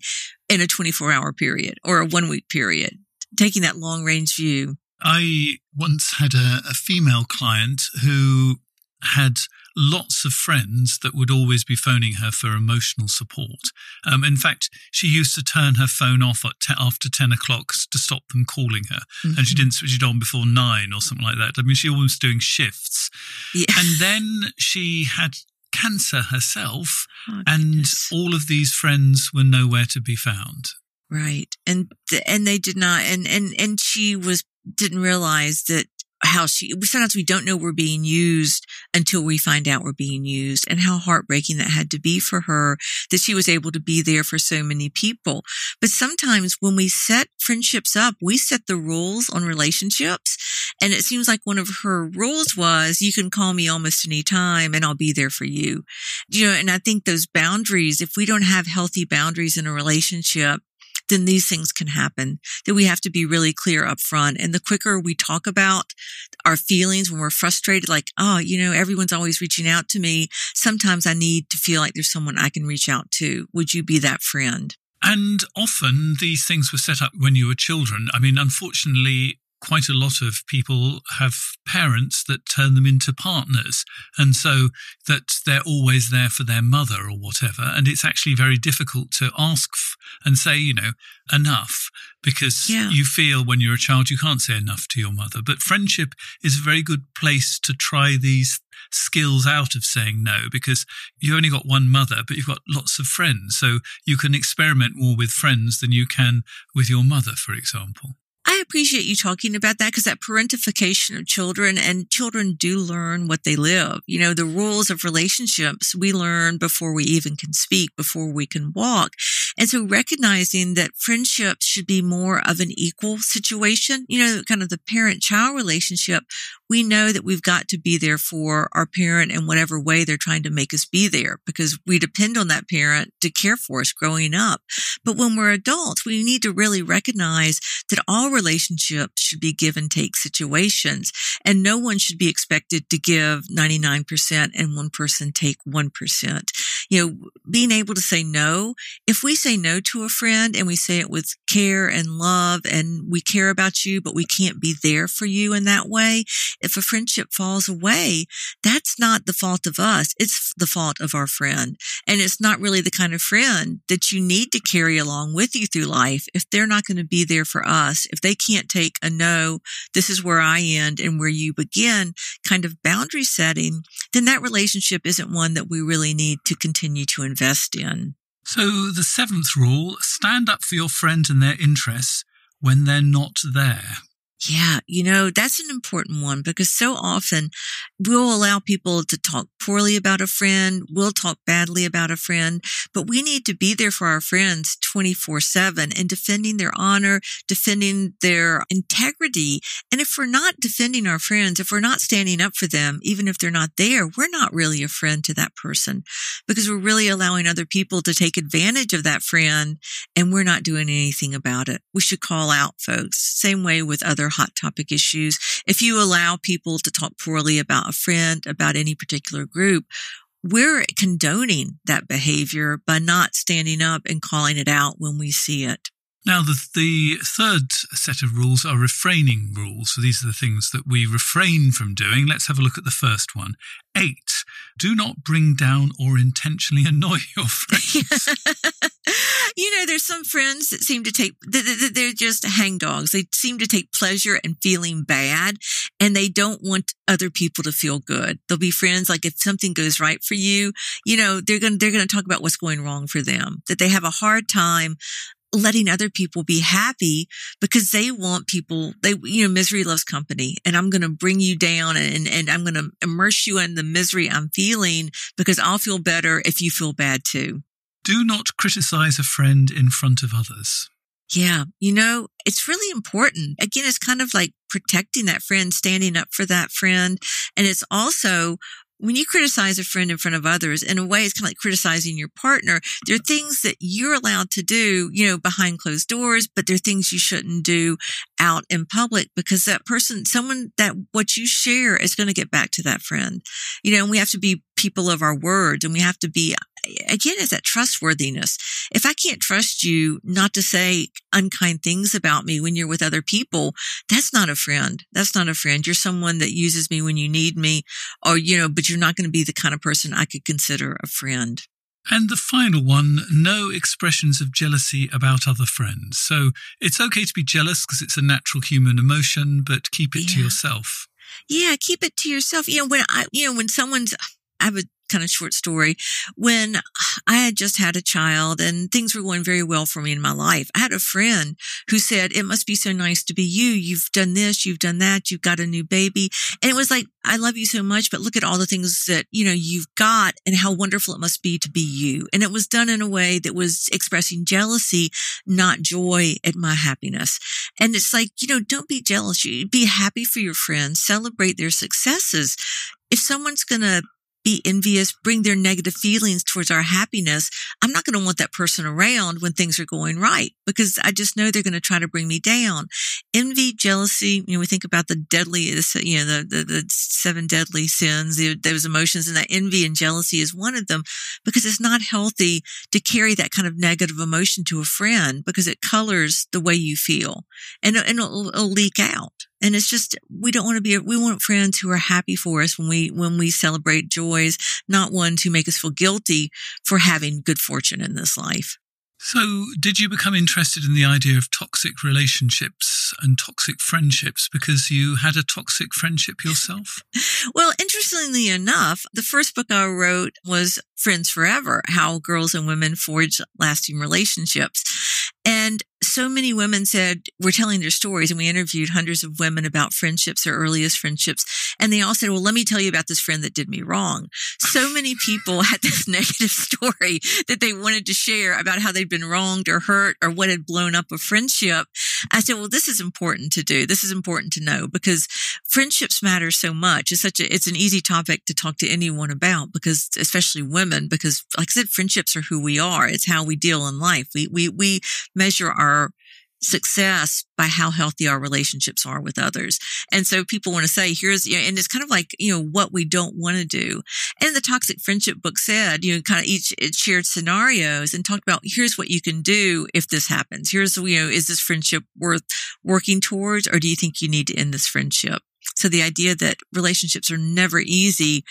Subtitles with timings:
[0.49, 2.97] in a 24 hour period or a one week period.
[3.38, 4.77] Taking that long range view.
[5.01, 8.55] I once had a, a female client who
[9.03, 9.38] had
[9.75, 13.71] lots of friends that would always be phoning her for emotional support.
[14.05, 17.97] Um, in fact, she used to turn her phone off te- after 10 o'clock to
[17.97, 19.01] stop them calling her.
[19.25, 19.38] Mm-hmm.
[19.38, 21.53] And she didn't switch it on before nine or something like that.
[21.57, 23.09] I mean, she was doing shifts.
[23.53, 23.65] Yeah.
[23.77, 25.35] And then she had
[25.73, 30.69] cancer herself, oh, and all of these friends were nowhere to be found.
[31.11, 31.55] Right.
[31.67, 31.91] And,
[32.25, 35.85] and they did not, and, and, and she was, didn't realize that
[36.25, 40.25] how she, sometimes we don't know we're being used until we find out we're being
[40.25, 42.77] used and how heartbreaking that had to be for her
[43.11, 45.43] that she was able to be there for so many people.
[45.79, 50.38] But sometimes when we set friendships up, we set the rules on relationships.
[50.81, 54.23] And it seems like one of her rules was you can call me almost any
[54.23, 55.83] time and I'll be there for you.
[56.29, 59.71] You know, and I think those boundaries, if we don't have healthy boundaries in a
[59.73, 60.61] relationship,
[61.09, 64.37] then these things can happen that we have to be really clear up front.
[64.39, 65.93] And the quicker we talk about
[66.45, 70.27] our feelings when we're frustrated, like, oh, you know, everyone's always reaching out to me.
[70.53, 73.47] Sometimes I need to feel like there's someone I can reach out to.
[73.53, 74.75] Would you be that friend?
[75.03, 78.07] And often these things were set up when you were children.
[78.13, 81.35] I mean, unfortunately, quite a lot of people have
[81.67, 83.83] parents that turn them into partners.
[84.17, 84.69] And so
[85.07, 87.63] that they're always there for their mother or whatever.
[87.63, 89.69] And it's actually very difficult to ask
[90.23, 90.91] and say, you know,
[91.33, 91.89] enough
[92.21, 92.89] because yeah.
[92.89, 95.39] you feel when you're a child, you can't say enough to your mother.
[95.45, 96.13] But friendship
[96.43, 98.59] is a very good place to try these
[98.91, 100.85] skills out of saying no because
[101.19, 103.57] you've only got one mother, but you've got lots of friends.
[103.57, 108.11] So you can experiment more with friends than you can with your mother, for example.
[108.55, 113.27] I appreciate you talking about that because that parentification of children and children do learn
[113.27, 113.99] what they live.
[114.07, 118.47] You know, the rules of relationships we learn before we even can speak, before we
[118.47, 119.11] can walk.
[119.57, 124.63] And so recognizing that friendships should be more of an equal situation, you know, kind
[124.63, 126.23] of the parent child relationship
[126.69, 130.17] we know that we've got to be there for our parent in whatever way they're
[130.17, 133.81] trying to make us be there because we depend on that parent to care for
[133.81, 134.61] us growing up.
[135.03, 138.44] But when we're adults, we need to really recognize that all relationships
[139.15, 141.12] should be give and take situations
[141.43, 146.41] and no one should be expected to give 99% and one person take 1%.
[146.89, 148.75] You know, being able to say no,
[149.07, 152.61] if we say no to a friend and we say it with care and love
[152.69, 156.25] and we care about you, but we can't be there for you in that way,
[156.61, 158.25] if a friendship falls away,
[158.63, 160.13] that's not the fault of us.
[160.19, 161.77] It's the fault of our friend.
[162.07, 165.55] And it's not really the kind of friend that you need to carry along with
[165.55, 168.07] you through life if they're not going to be there for us.
[168.11, 169.59] If they can't take a no,
[169.93, 172.13] this is where I end and where you begin
[172.47, 176.74] kind of boundary setting, then that relationship isn't one that we really need to continue
[177.05, 178.15] to invest in.
[178.43, 182.23] So the seventh rule, stand up for your friend and their interests
[182.59, 183.97] when they're not there.
[184.49, 187.49] Yeah, you know, that's an important one because so often
[188.05, 190.83] we'll allow people to talk poorly about a friend.
[190.91, 192.61] We'll talk badly about a friend,
[192.93, 197.21] but we need to be there for our friends 24 seven and defending their honor,
[197.47, 199.61] defending their integrity.
[199.91, 203.29] And if we're not defending our friends, if we're not standing up for them, even
[203.29, 206.03] if they're not there, we're not really a friend to that person
[206.47, 209.77] because we're really allowing other people to take advantage of that friend
[210.15, 211.81] and we're not doing anything about it.
[211.93, 213.19] We should call out folks.
[213.39, 215.38] Same way with other hot topic issues.
[215.67, 219.85] If you allow people to talk poorly about a friend, about any particular group,
[220.43, 225.65] we're condoning that behavior by not standing up and calling it out when we see
[225.65, 225.89] it.
[226.25, 229.93] Now, the, the third set of rules are refraining rules.
[229.93, 232.25] So these are the things that we refrain from doing.
[232.27, 233.53] Let's have a look at the first one.
[233.95, 234.34] Eight,
[234.77, 238.27] do not bring down or intentionally annoy your friends.
[239.57, 243.11] you know, there's some friends that seem to take, they're just hangdogs.
[243.11, 245.55] They seem to take pleasure in feeling bad
[245.99, 248.39] and they don't want other people to feel good.
[248.47, 249.09] They'll be friends.
[249.09, 250.73] Like if something goes right for you,
[251.05, 253.61] you know, they're going to, they're going to talk about what's going wrong for them,
[253.67, 254.97] that they have a hard time
[255.55, 257.27] letting other people be happy
[257.59, 261.39] because they want people, they, you know, misery loves company and I'm going to bring
[261.39, 265.59] you down and, and I'm going to immerse you in the misery I'm feeling because
[265.59, 267.63] I'll feel better if you feel bad too.
[268.03, 270.89] Do not criticize a friend in front of others.
[271.33, 271.65] Yeah.
[271.79, 273.57] You know, it's really important.
[273.59, 277.17] Again, it's kind of like protecting that friend, standing up for that friend.
[277.57, 278.57] And it's also
[278.97, 281.49] when you criticize a friend in front of others, in a way, it's kind of
[281.49, 282.79] like criticizing your partner.
[283.05, 286.75] There are things that you're allowed to do, you know, behind closed doors, but there
[286.75, 287.97] are things you shouldn't do
[288.39, 292.51] out in public because that person, someone that what you share is going to get
[292.51, 293.41] back to that friend,
[293.84, 296.29] you know, and we have to be people of our words and we have to
[296.29, 296.55] be
[297.09, 298.57] again it's that trustworthiness
[298.93, 303.01] if i can't trust you not to say unkind things about me when you're with
[303.01, 303.73] other people
[304.09, 307.27] that's not a friend that's not a friend you're someone that uses me when you
[307.27, 307.81] need me
[308.25, 310.45] or you know but you're not going to be the kind of person i could
[310.45, 311.63] consider a friend
[312.09, 316.19] and the final one, no expressions of jealousy about other friends.
[316.19, 320.29] So it's okay to be jealous because it's a natural human emotion, but keep it
[320.29, 320.35] yeah.
[320.35, 321.07] to yourself.
[321.49, 322.67] Yeah, keep it to yourself.
[322.67, 324.13] You know, when I, you know, when someone's,
[324.59, 325.95] I have a kind of short story.
[326.35, 326.77] When
[327.27, 330.21] I had just had a child and things were going very well for me in
[330.21, 331.57] my life, I had a friend
[331.89, 333.67] who said, it must be so nice to be you.
[333.67, 336.29] You've done this, you've done that, you've got a new baby.
[336.61, 339.05] And it was like, I love you so much, but look at all the things
[339.07, 342.27] that, you know, you've got and how wonderful it must be to be you.
[342.33, 345.11] And it was done in a way that was expressing jealousy,
[345.45, 347.39] not joy at my happiness.
[347.79, 349.45] And it's like, you know, don't be jealous.
[349.45, 352.57] You be happy for your friends, celebrate their successes.
[353.11, 354.01] If someone's going to
[354.45, 357.49] be envious, bring their negative feelings towards our happiness,
[357.81, 361.12] I'm not going to want that person around when things are going right because I
[361.12, 362.86] just know they're going to try to bring me down.
[363.34, 367.47] Envy, jealousy, you know, we think about the deadly, you know, the, the, the seven
[367.47, 371.01] deadly sins, those emotions and that envy and jealousy is one of them
[371.43, 375.67] because it's not healthy to carry that kind of negative emotion to a friend because
[375.67, 377.45] it colors the way you feel
[377.81, 379.34] and, and it'll, it'll leak out.
[379.61, 382.61] And it's just, we don't want to be, we want friends who are happy for
[382.61, 386.49] us when we, when we celebrate joys, not ones who make us feel guilty
[386.83, 388.77] for having good fortune in this life.
[389.17, 394.91] So, did you become interested in the idea of toxic relationships and toxic friendships because
[394.91, 397.01] you had a toxic friendship yourself?
[397.55, 402.95] well, interestingly enough, the first book I wrote was Friends Forever How Girls and Women
[402.95, 404.83] Forge Lasting Relationships.
[405.43, 409.65] And so many women said, we're telling their stories and we interviewed hundreds of women
[409.65, 411.75] about friendships, their earliest friendships.
[411.79, 413.81] And they all said, well, let me tell you about this friend that did me
[413.81, 414.27] wrong.
[414.60, 419.10] So many people had this negative story that they wanted to share about how they'd
[419.10, 421.88] been wronged or hurt or what had blown up a friendship.
[422.31, 423.86] I said, well, this is important to do.
[423.86, 425.27] This is important to know because
[425.63, 427.12] friendships matter so much.
[427.12, 431.08] It's such a, it's an easy topic to talk to anyone about because especially women,
[431.08, 433.08] because like I said, friendships are who we are.
[433.08, 434.29] It's how we deal in life.
[434.34, 435.01] We, we, we
[435.36, 435.84] measure our
[436.61, 439.79] success by how healthy our relationships are with others.
[440.11, 442.91] And so people want to say, here's, and it's kind of like, you know, what
[442.91, 444.01] we don't want to do.
[444.41, 448.25] And the toxic friendship book said, you know, kind of each, it shared scenarios and
[448.25, 450.71] talked about, here's what you can do if this happens.
[450.71, 452.43] Here's, you know, is this friendship worth
[452.83, 455.41] working towards or do you think you need to end this friendship?
[455.75, 458.43] So the idea that relationships are never easy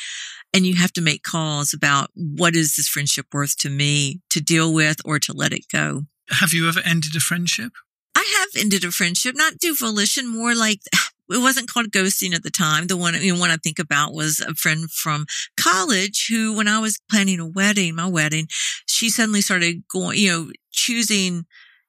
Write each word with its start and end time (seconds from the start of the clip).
and 0.53 0.67
you 0.67 0.77
have 0.77 0.93
to 0.93 1.01
make 1.01 1.23
calls 1.23 1.75
about 1.75 2.11
what 2.15 2.55
is 2.55 2.77
this 2.77 2.89
friendship 2.89 3.27
worth 3.33 3.57
to 3.59 3.71
me 3.71 4.21
to 4.31 4.41
deal 4.41 4.73
with 4.73 4.99
or 5.05 5.19
to 5.19 5.33
let 5.33 5.53
it 5.53 5.65
go. 5.73 6.03
Have 6.31 6.53
you 6.53 6.69
ever 6.69 6.81
ended 6.85 7.15
a 7.17 7.21
friendship? 7.21 7.73
I 8.17 8.25
have 8.39 8.63
ended 8.63 8.85
a 8.85 8.91
friendship, 8.91 9.35
not 9.37 9.59
due 9.59 9.77
volition, 9.77 10.29
more 10.29 10.55
like 10.55 10.81
it 11.31 11.43
wasn't 11.43 11.71
called 11.71 11.91
ghosting 11.91 12.35
at 12.35 12.43
the 12.43 12.51
time. 12.51 12.87
The 12.87 12.97
one, 12.97 13.15
you 13.23 13.35
know, 13.35 13.41
one 13.41 13.51
I 13.51 13.57
think 13.57 13.79
about 13.79 14.13
was 14.13 14.41
a 14.41 14.55
friend 14.55 14.91
from 14.91 15.27
college 15.59 16.27
who, 16.29 16.55
when 16.57 16.69
I 16.69 16.79
was 16.79 17.01
planning 17.11 17.41
a 17.41 17.47
wedding, 17.47 17.95
my 17.97 18.07
wedding, 18.07 18.47
she 18.87 19.11
suddenly 19.11 19.41
started 19.41 19.85
going, 19.93 20.19
you 20.19 20.31
know, 20.31 20.51
choosing 20.73 21.45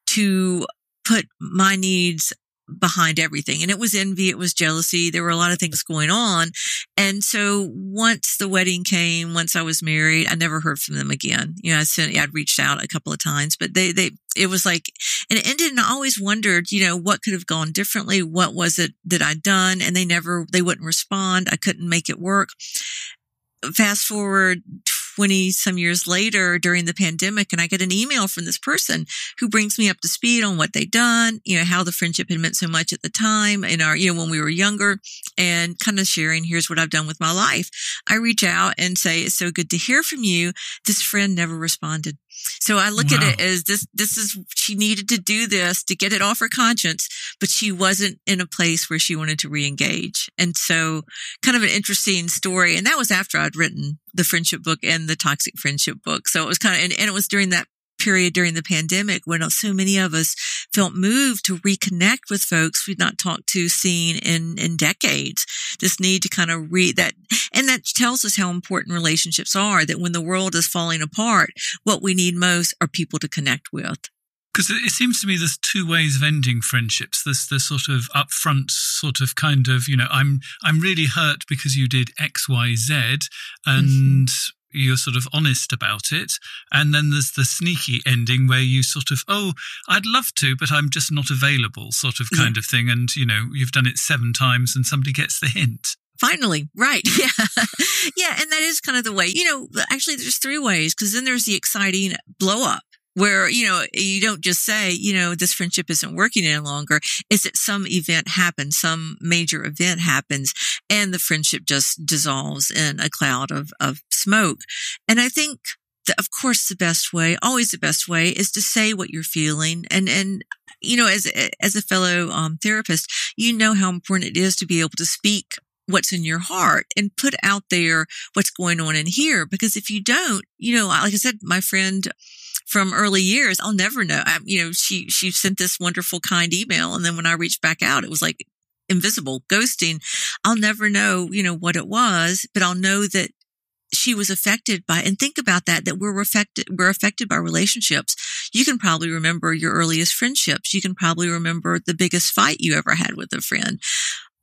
to 0.07 0.65
put 1.05 1.25
my 1.39 1.75
needs 1.75 2.33
behind 2.79 3.19
everything. 3.19 3.61
And 3.61 3.71
it 3.71 3.79
was 3.79 3.93
envy. 3.93 4.29
It 4.29 4.37
was 4.37 4.53
jealousy. 4.53 5.09
There 5.09 5.23
were 5.23 5.29
a 5.29 5.35
lot 5.35 5.51
of 5.51 5.59
things 5.59 5.83
going 5.83 6.09
on. 6.09 6.51
And 6.97 7.23
so 7.23 7.69
once 7.73 8.37
the 8.37 8.49
wedding 8.49 8.83
came, 8.83 9.33
once 9.33 9.55
I 9.55 9.61
was 9.61 9.83
married, 9.83 10.27
I 10.29 10.35
never 10.35 10.61
heard 10.61 10.79
from 10.79 10.95
them 10.95 11.11
again. 11.11 11.55
You 11.61 11.73
know, 11.73 11.79
I 11.79 11.83
sent, 11.83 12.17
I'd 12.17 12.33
reached 12.33 12.59
out 12.59 12.83
a 12.83 12.87
couple 12.87 13.13
of 13.13 13.23
times, 13.23 13.55
but 13.55 13.73
they, 13.73 13.91
they, 13.91 14.11
it 14.35 14.47
was 14.47 14.65
like, 14.65 14.91
and 15.29 15.39
it 15.39 15.47
ended 15.47 15.71
and 15.71 15.79
I 15.79 15.89
always 15.89 16.19
wondered, 16.19 16.71
you 16.71 16.85
know, 16.85 16.97
what 16.97 17.21
could 17.21 17.33
have 17.33 17.45
gone 17.45 17.71
differently? 17.71 18.21
What 18.21 18.53
was 18.53 18.79
it 18.79 18.93
that 19.05 19.21
I'd 19.21 19.43
done? 19.43 19.81
And 19.81 19.95
they 19.95 20.05
never, 20.05 20.45
they 20.51 20.61
wouldn't 20.61 20.85
respond. 20.85 21.49
I 21.51 21.57
couldn't 21.57 21.87
make 21.87 22.09
it 22.09 22.19
work. 22.19 22.49
Fast 23.73 24.05
forward 24.05 24.61
20 25.15 25.51
some 25.51 25.77
years 25.77 26.07
later 26.07 26.59
during 26.59 26.85
the 26.85 26.93
pandemic 26.93 27.51
and 27.51 27.61
I 27.61 27.67
get 27.67 27.81
an 27.81 27.91
email 27.91 28.27
from 28.27 28.45
this 28.45 28.57
person 28.57 29.05
who 29.39 29.49
brings 29.49 29.79
me 29.79 29.89
up 29.89 29.99
to 30.01 30.07
speed 30.07 30.43
on 30.43 30.57
what 30.57 30.73
they'd 30.73 30.91
done, 30.91 31.39
you 31.45 31.57
know, 31.57 31.63
how 31.65 31.83
the 31.83 31.91
friendship 31.91 32.29
had 32.29 32.39
meant 32.39 32.55
so 32.55 32.67
much 32.67 32.91
at 32.93 33.01
the 33.01 33.09
time 33.09 33.63
in 33.63 33.81
our, 33.81 33.95
you 33.95 34.13
know, 34.13 34.19
when 34.19 34.29
we 34.29 34.41
were 34.41 34.49
younger 34.49 34.99
and 35.37 35.79
kind 35.79 35.99
of 35.99 36.07
sharing, 36.07 36.43
here's 36.43 36.69
what 36.69 36.79
I've 36.79 36.89
done 36.89 37.07
with 37.07 37.19
my 37.19 37.31
life. 37.31 37.69
I 38.09 38.15
reach 38.15 38.43
out 38.43 38.73
and 38.77 38.97
say, 38.97 39.21
it's 39.21 39.35
so 39.35 39.51
good 39.51 39.69
to 39.71 39.77
hear 39.77 40.03
from 40.03 40.23
you. 40.23 40.51
This 40.85 41.01
friend 41.01 41.35
never 41.35 41.57
responded. 41.57 42.17
So 42.59 42.77
I 42.77 42.89
look 42.89 43.11
wow. 43.11 43.17
at 43.17 43.33
it 43.33 43.41
as 43.41 43.63
this, 43.63 43.85
this 43.93 44.17
is, 44.17 44.37
she 44.55 44.75
needed 44.75 45.09
to 45.09 45.17
do 45.17 45.47
this 45.47 45.83
to 45.83 45.95
get 45.95 46.13
it 46.13 46.21
off 46.21 46.39
her 46.39 46.49
conscience, 46.49 47.07
but 47.39 47.49
she 47.49 47.71
wasn't 47.71 48.19
in 48.25 48.41
a 48.41 48.47
place 48.47 48.89
where 48.89 48.99
she 48.99 49.15
wanted 49.15 49.39
to 49.39 49.49
re-engage. 49.49 50.29
And 50.37 50.55
so 50.55 51.03
kind 51.43 51.57
of 51.57 51.63
an 51.63 51.69
interesting 51.69 52.27
story. 52.27 52.77
And 52.77 52.85
that 52.87 52.97
was 52.97 53.11
after 53.11 53.37
I'd 53.37 53.55
written 53.55 53.99
the 54.13 54.23
friendship 54.23 54.63
book 54.63 54.79
and 54.83 55.07
the 55.07 55.15
toxic 55.15 55.57
friendship 55.57 55.97
book. 56.03 56.27
So 56.27 56.43
it 56.43 56.47
was 56.47 56.57
kind 56.57 56.75
of, 56.75 56.83
and, 56.83 56.93
and 56.99 57.07
it 57.07 57.13
was 57.13 57.27
during 57.27 57.49
that 57.49 57.67
period 58.05 58.33
during 58.33 58.53
the 58.53 58.61
pandemic 58.61 59.23
when 59.25 59.41
so 59.49 59.73
many 59.73 59.97
of 59.97 60.13
us 60.13 60.35
felt 60.73 60.93
moved 60.93 61.43
to 61.45 61.57
reconnect 61.57 62.29
with 62.29 62.41
folks 62.41 62.87
we'd 62.87 62.99
not 62.99 63.17
talked 63.17 63.47
to, 63.47 63.67
seen 63.67 64.17
in, 64.17 64.57
in 64.59 64.77
decades. 64.77 65.45
This 65.79 65.99
need 65.99 66.21
to 66.21 66.29
kind 66.29 66.51
of 66.51 66.71
read 66.71 66.97
that. 66.97 67.13
And 67.51 67.67
that 67.67 67.83
tells 67.83 68.23
us 68.23 68.37
how 68.37 68.51
important 68.51 68.93
relationships 68.93 69.55
are, 69.55 69.85
that 69.85 69.99
when 69.99 70.11
the 70.11 70.21
world 70.21 70.53
is 70.53 70.67
falling 70.67 71.01
apart, 71.01 71.49
what 71.83 72.03
we 72.03 72.13
need 72.13 72.35
most 72.35 72.75
are 72.79 72.87
people 72.87 73.17
to 73.19 73.27
connect 73.27 73.73
with. 73.73 73.97
Because 74.53 74.69
it 74.69 74.91
seems 74.91 75.19
to 75.19 75.27
me 75.27 75.35
there's 75.35 75.57
two 75.57 75.89
ways 75.89 76.15
of 76.15 76.23
ending 76.23 76.61
friendships. 76.61 77.23
There's 77.23 77.47
the 77.47 77.59
sort 77.59 77.89
of 77.89 78.07
upfront, 78.15 78.71
sort 78.71 79.19
of 79.19 79.35
kind 79.35 79.67
of, 79.67 79.89
you 79.89 79.97
know, 79.97 80.07
I'm 80.09 80.39
I'm 80.63 80.79
really 80.79 81.07
hurt 81.07 81.43
because 81.49 81.75
you 81.75 81.89
did 81.89 82.11
X, 82.17 82.47
Y, 82.47 82.75
Z, 82.75 82.93
and 83.65 83.89
mm-hmm 83.89 84.51
you're 84.75 84.97
sort 84.97 85.15
of 85.15 85.27
honest 85.33 85.71
about 85.73 86.11
it. 86.11 86.33
And 86.71 86.93
then 86.93 87.11
there's 87.11 87.31
the 87.31 87.45
sneaky 87.45 88.01
ending 88.05 88.47
where 88.47 88.61
you 88.61 88.83
sort 88.83 89.11
of, 89.11 89.23
oh, 89.27 89.53
I'd 89.87 90.05
love 90.05 90.33
to, 90.39 90.55
but 90.55 90.71
I'm 90.71 90.89
just 90.89 91.11
not 91.11 91.29
available, 91.29 91.91
sort 91.91 92.19
of 92.19 92.29
kind 92.35 92.55
yeah. 92.55 92.59
of 92.59 92.65
thing. 92.65 92.89
And, 92.89 93.13
you 93.15 93.25
know, 93.25 93.47
you've 93.53 93.71
done 93.71 93.87
it 93.87 93.97
seven 93.97 94.33
times 94.33 94.73
and 94.75 94.85
somebody 94.85 95.11
gets 95.11 95.39
the 95.39 95.47
hint. 95.47 95.95
Finally, 96.19 96.69
right. 96.75 97.01
Yeah. 97.17 97.65
yeah. 98.15 98.35
And 98.39 98.51
that 98.51 98.61
is 98.61 98.79
kind 98.79 98.97
of 98.97 99.03
the 99.03 99.13
way, 99.13 99.27
you 99.27 99.43
know, 99.43 99.67
actually, 99.91 100.15
there's 100.15 100.37
three 100.37 100.59
ways 100.59 100.93
because 100.93 101.13
then 101.13 101.25
there's 101.25 101.45
the 101.45 101.55
exciting 101.55 102.13
blow 102.39 102.65
up 102.65 102.83
where, 103.15 103.49
you 103.49 103.65
know, 103.65 103.83
you 103.93 104.21
don't 104.21 104.41
just 104.41 104.63
say, 104.63 104.91
you 104.91 105.13
know, 105.13 105.33
this 105.33 105.53
friendship 105.53 105.89
isn't 105.89 106.15
working 106.15 106.45
any 106.45 106.59
longer. 106.59 106.99
Is 107.29 107.43
that 107.43 107.57
some 107.57 107.87
event 107.87 108.29
happens, 108.29 108.77
some 108.77 109.17
major 109.19 109.65
event 109.65 110.01
happens 110.01 110.53
and 110.89 111.13
the 111.13 111.19
friendship 111.19 111.63
just 111.65 112.05
dissolves 112.05 112.69
in 112.69 112.99
a 112.99 113.09
cloud 113.09 113.51
of, 113.51 113.71
of 113.79 114.01
smoke. 114.11 114.59
And 115.07 115.19
I 115.19 115.29
think 115.29 115.59
that, 116.07 116.19
of 116.19 116.27
course, 116.29 116.67
the 116.67 116.75
best 116.75 117.13
way, 117.13 117.37
always 117.41 117.71
the 117.71 117.77
best 117.77 118.07
way 118.07 118.29
is 118.29 118.51
to 118.51 118.61
say 118.61 118.93
what 118.93 119.09
you're 119.09 119.23
feeling. 119.23 119.85
And, 119.89 120.07
and, 120.07 120.43
you 120.81 120.97
know, 120.97 121.07
as, 121.07 121.31
as 121.61 121.75
a 121.75 121.81
fellow 121.81 122.29
um, 122.29 122.57
therapist, 122.61 123.11
you 123.37 123.57
know 123.57 123.73
how 123.73 123.89
important 123.89 124.29
it 124.29 124.37
is 124.37 124.55
to 124.57 124.65
be 124.65 124.81
able 124.81 124.89
to 124.97 125.05
speak 125.05 125.53
what's 125.87 126.11
in 126.11 126.23
your 126.23 126.39
heart 126.39 126.85
and 126.97 127.15
put 127.15 127.35
out 127.43 127.63
there 127.69 128.05
what's 128.33 128.49
going 128.49 128.79
on 128.79 128.95
in 128.95 129.05
here. 129.07 129.45
Because 129.45 129.75
if 129.75 129.89
you 129.89 130.01
don't, 130.01 130.43
you 130.57 130.75
know, 130.75 130.87
like 130.87 131.13
I 131.13 131.17
said, 131.17 131.39
my 131.41 131.61
friend 131.61 132.07
from 132.65 132.93
early 132.93 133.21
years, 133.21 133.59
I'll 133.61 133.73
never 133.73 134.03
know. 134.03 134.23
I, 134.25 134.39
you 134.43 134.63
know, 134.63 134.71
she, 134.71 135.09
she 135.09 135.31
sent 135.31 135.57
this 135.57 135.79
wonderful, 135.79 136.19
kind 136.19 136.53
email. 136.53 136.95
And 136.95 137.05
then 137.05 137.15
when 137.15 137.27
I 137.27 137.33
reached 137.33 137.61
back 137.61 137.81
out, 137.83 138.03
it 138.03 138.09
was 138.09 138.21
like 138.21 138.45
invisible 138.89 139.43
ghosting. 139.47 140.01
I'll 140.43 140.57
never 140.57 140.89
know, 140.89 141.29
you 141.31 141.43
know, 141.43 141.55
what 141.55 141.75
it 141.75 141.87
was, 141.87 142.47
but 142.53 142.63
I'll 142.63 142.75
know 142.75 143.05
that 143.07 143.29
she 143.93 144.15
was 144.15 144.29
affected 144.29 144.85
by, 144.85 144.99
and 144.99 145.17
think 145.17 145.37
about 145.37 145.65
that, 145.67 145.85
that 145.85 145.97
we're 145.97 146.19
affected, 146.19 146.65
we're 146.77 146.89
affected 146.89 147.29
by 147.29 147.37
relationships. 147.37 148.49
You 148.53 148.65
can 148.65 148.77
probably 148.77 149.09
remember 149.09 149.53
your 149.53 149.73
earliest 149.73 150.13
friendships. 150.13 150.73
You 150.73 150.81
can 150.81 150.95
probably 150.95 151.29
remember 151.29 151.79
the 151.79 151.93
biggest 151.93 152.33
fight 152.33 152.57
you 152.59 152.75
ever 152.75 152.95
had 152.95 153.15
with 153.15 153.31
a 153.33 153.41
friend. 153.41 153.79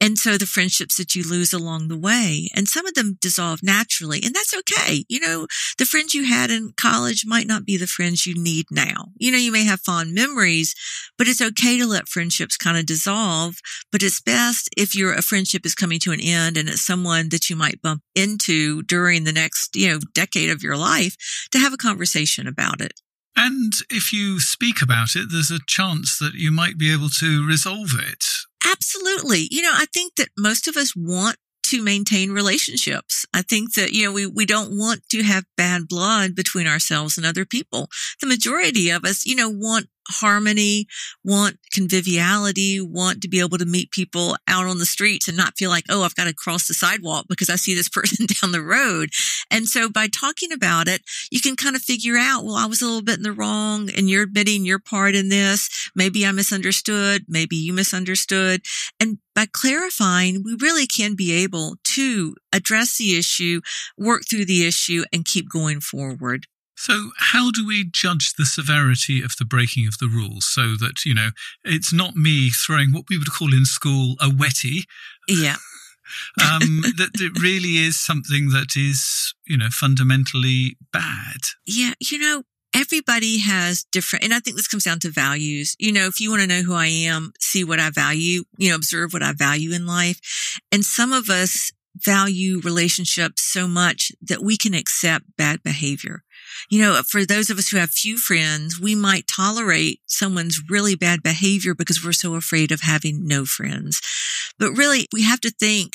And 0.02 0.18
so 0.18 0.36
the 0.36 0.46
friendships 0.46 0.96
that 0.96 1.14
you 1.14 1.22
lose 1.22 1.52
along 1.52 1.86
the 1.86 1.96
way 1.96 2.48
and 2.56 2.66
some 2.66 2.86
of 2.86 2.94
them 2.94 3.18
dissolve 3.20 3.62
naturally 3.62 4.20
and 4.24 4.34
that's 4.34 4.52
okay. 4.52 5.04
You 5.08 5.20
know, 5.20 5.46
the 5.78 5.86
friends 5.86 6.12
you 6.12 6.24
had 6.24 6.50
in 6.50 6.72
college 6.76 7.22
might 7.24 7.46
not 7.46 7.64
be 7.64 7.76
the 7.76 7.86
friends 7.86 8.26
you 8.26 8.34
need 8.34 8.66
now. 8.68 9.10
You 9.16 9.30
know, 9.30 9.38
you 9.38 9.52
may 9.52 9.62
have 9.64 9.80
fond 9.80 10.12
memories, 10.12 10.74
but 11.16 11.28
it's 11.28 11.40
okay 11.40 11.78
to 11.78 11.86
let 11.86 12.08
friendships 12.08 12.56
kind 12.56 12.76
of 12.76 12.84
dissolve. 12.84 13.60
But 13.92 14.02
it's 14.02 14.20
best 14.20 14.68
if 14.76 14.96
your 14.96 15.12
a 15.12 15.22
friendship 15.22 15.64
is 15.64 15.76
coming 15.76 16.00
to 16.00 16.10
an 16.10 16.20
end 16.20 16.56
and 16.56 16.68
it's 16.68 16.84
someone 16.84 17.28
that 17.28 17.48
you 17.48 17.54
might 17.54 17.80
bump 17.80 18.02
into 18.16 18.82
during 18.82 19.22
the 19.22 19.32
next, 19.32 19.76
you 19.76 19.88
know, 19.88 20.00
decade 20.14 20.50
of 20.50 20.64
your 20.64 20.76
life 20.76 21.16
to 21.52 21.60
have 21.60 21.72
a 21.72 21.76
conversation 21.76 22.48
about 22.48 22.80
it. 22.80 23.00
And 23.36 23.72
if 23.88 24.12
you 24.12 24.40
speak 24.40 24.82
about 24.82 25.14
it, 25.14 25.28
there's 25.30 25.50
a 25.50 25.60
chance 25.66 26.18
that 26.18 26.34
you 26.34 26.50
might 26.50 26.76
be 26.76 26.92
able 26.92 27.08
to 27.20 27.46
resolve 27.46 27.92
it. 27.98 28.24
Absolutely. 28.70 29.48
You 29.50 29.62
know, 29.62 29.72
I 29.74 29.86
think 29.92 30.14
that 30.16 30.28
most 30.36 30.68
of 30.68 30.76
us 30.76 30.94
want 30.96 31.36
to 31.64 31.82
maintain 31.82 32.32
relationships. 32.32 33.24
I 33.32 33.42
think 33.42 33.74
that, 33.74 33.92
you 33.92 34.04
know, 34.04 34.12
we, 34.12 34.26
we 34.26 34.44
don't 34.44 34.76
want 34.76 35.02
to 35.10 35.22
have 35.22 35.44
bad 35.56 35.88
blood 35.88 36.34
between 36.34 36.66
ourselves 36.66 37.16
and 37.16 37.24
other 37.24 37.44
people. 37.46 37.88
The 38.20 38.26
majority 38.26 38.90
of 38.90 39.04
us, 39.04 39.24
you 39.24 39.34
know, 39.34 39.48
want 39.48 39.86
harmony, 40.08 40.86
want 41.24 41.58
conviviality, 41.72 42.80
want 42.80 43.22
to 43.22 43.28
be 43.28 43.40
able 43.40 43.58
to 43.58 43.64
meet 43.64 43.90
people 43.90 44.36
out 44.48 44.66
on 44.66 44.78
the 44.78 44.86
streets 44.86 45.28
and 45.28 45.36
not 45.36 45.56
feel 45.56 45.70
like, 45.70 45.84
oh, 45.88 46.02
I've 46.02 46.14
got 46.14 46.24
to 46.24 46.34
cross 46.34 46.68
the 46.68 46.74
sidewalk 46.74 47.26
because 47.28 47.50
I 47.50 47.56
see 47.56 47.74
this 47.74 47.88
person 47.92 48.26
down 48.26 48.52
the 48.52 48.62
road. 48.62 49.10
And 49.50 49.66
so 49.66 49.88
by 49.88 50.08
talking 50.08 50.52
about 50.52 50.88
it, 50.88 51.02
you 51.30 51.40
can 51.40 51.56
kind 51.56 51.76
of 51.76 51.82
figure 51.82 52.16
out, 52.16 52.44
well, 52.44 52.56
I 52.56 52.66
was 52.66 52.82
a 52.82 52.86
little 52.86 53.02
bit 53.02 53.16
in 53.16 53.22
the 53.22 53.32
wrong 53.32 53.90
and 53.96 54.08
you're 54.08 54.24
admitting 54.24 54.64
your 54.64 54.78
part 54.78 55.14
in 55.14 55.28
this. 55.28 55.90
Maybe 55.94 56.26
I 56.26 56.32
misunderstood. 56.32 57.24
Maybe 57.28 57.56
you 57.56 57.72
misunderstood. 57.72 58.62
And 59.00 59.18
by 59.34 59.46
clarifying, 59.50 60.42
we 60.44 60.56
really 60.60 60.86
can 60.86 61.14
be 61.14 61.32
able 61.42 61.76
to 61.94 62.34
address 62.52 62.98
the 62.98 63.16
issue, 63.16 63.60
work 63.96 64.22
through 64.28 64.44
the 64.44 64.66
issue 64.66 65.04
and 65.12 65.24
keep 65.24 65.48
going 65.48 65.80
forward. 65.80 66.46
So, 66.76 67.10
how 67.18 67.50
do 67.50 67.66
we 67.66 67.84
judge 67.84 68.34
the 68.34 68.46
severity 68.46 69.22
of 69.22 69.36
the 69.38 69.44
breaking 69.44 69.86
of 69.86 69.98
the 69.98 70.08
rules 70.08 70.46
so 70.46 70.74
that, 70.76 71.04
you 71.04 71.14
know, 71.14 71.30
it's 71.64 71.92
not 71.92 72.16
me 72.16 72.50
throwing 72.50 72.92
what 72.92 73.04
we 73.08 73.18
would 73.18 73.32
call 73.32 73.52
in 73.52 73.64
school 73.64 74.16
a 74.20 74.28
wetty? 74.28 74.84
Yeah. 75.28 75.56
um, 76.40 76.82
that 76.96 77.10
it 77.14 77.40
really 77.40 77.76
is 77.76 78.00
something 78.00 78.50
that 78.50 78.76
is, 78.76 79.34
you 79.46 79.56
know, 79.56 79.68
fundamentally 79.70 80.76
bad. 80.92 81.40
Yeah. 81.66 81.92
You 82.00 82.18
know, 82.18 82.42
everybody 82.74 83.38
has 83.38 83.84
different, 83.92 84.24
and 84.24 84.34
I 84.34 84.40
think 84.40 84.56
this 84.56 84.68
comes 84.68 84.84
down 84.84 84.98
to 85.00 85.10
values. 85.10 85.76
You 85.78 85.92
know, 85.92 86.06
if 86.06 86.20
you 86.20 86.30
want 86.30 86.42
to 86.42 86.48
know 86.48 86.62
who 86.62 86.74
I 86.74 86.86
am, 86.86 87.32
see 87.38 87.64
what 87.64 87.80
I 87.80 87.90
value, 87.90 88.44
you 88.56 88.70
know, 88.70 88.76
observe 88.76 89.12
what 89.12 89.22
I 89.22 89.32
value 89.32 89.72
in 89.72 89.86
life. 89.86 90.60
And 90.70 90.84
some 90.84 91.12
of 91.12 91.28
us 91.28 91.72
value 91.96 92.60
relationships 92.60 93.42
so 93.42 93.68
much 93.68 94.12
that 94.22 94.42
we 94.42 94.56
can 94.56 94.74
accept 94.74 95.36
bad 95.36 95.62
behavior 95.62 96.22
you 96.70 96.80
know, 96.80 97.00
for 97.08 97.24
those 97.24 97.50
of 97.50 97.58
us 97.58 97.68
who 97.68 97.78
have 97.78 97.90
few 97.90 98.16
friends, 98.16 98.80
we 98.80 98.94
might 98.94 99.26
tolerate 99.26 100.00
someone's 100.06 100.60
really 100.68 100.94
bad 100.94 101.22
behavior 101.22 101.74
because 101.74 102.04
we're 102.04 102.12
so 102.12 102.34
afraid 102.34 102.72
of 102.72 102.80
having 102.80 103.26
no 103.26 103.44
friends. 103.44 104.00
But 104.58 104.72
really, 104.72 105.06
we 105.12 105.22
have 105.22 105.40
to 105.40 105.50
think, 105.50 105.94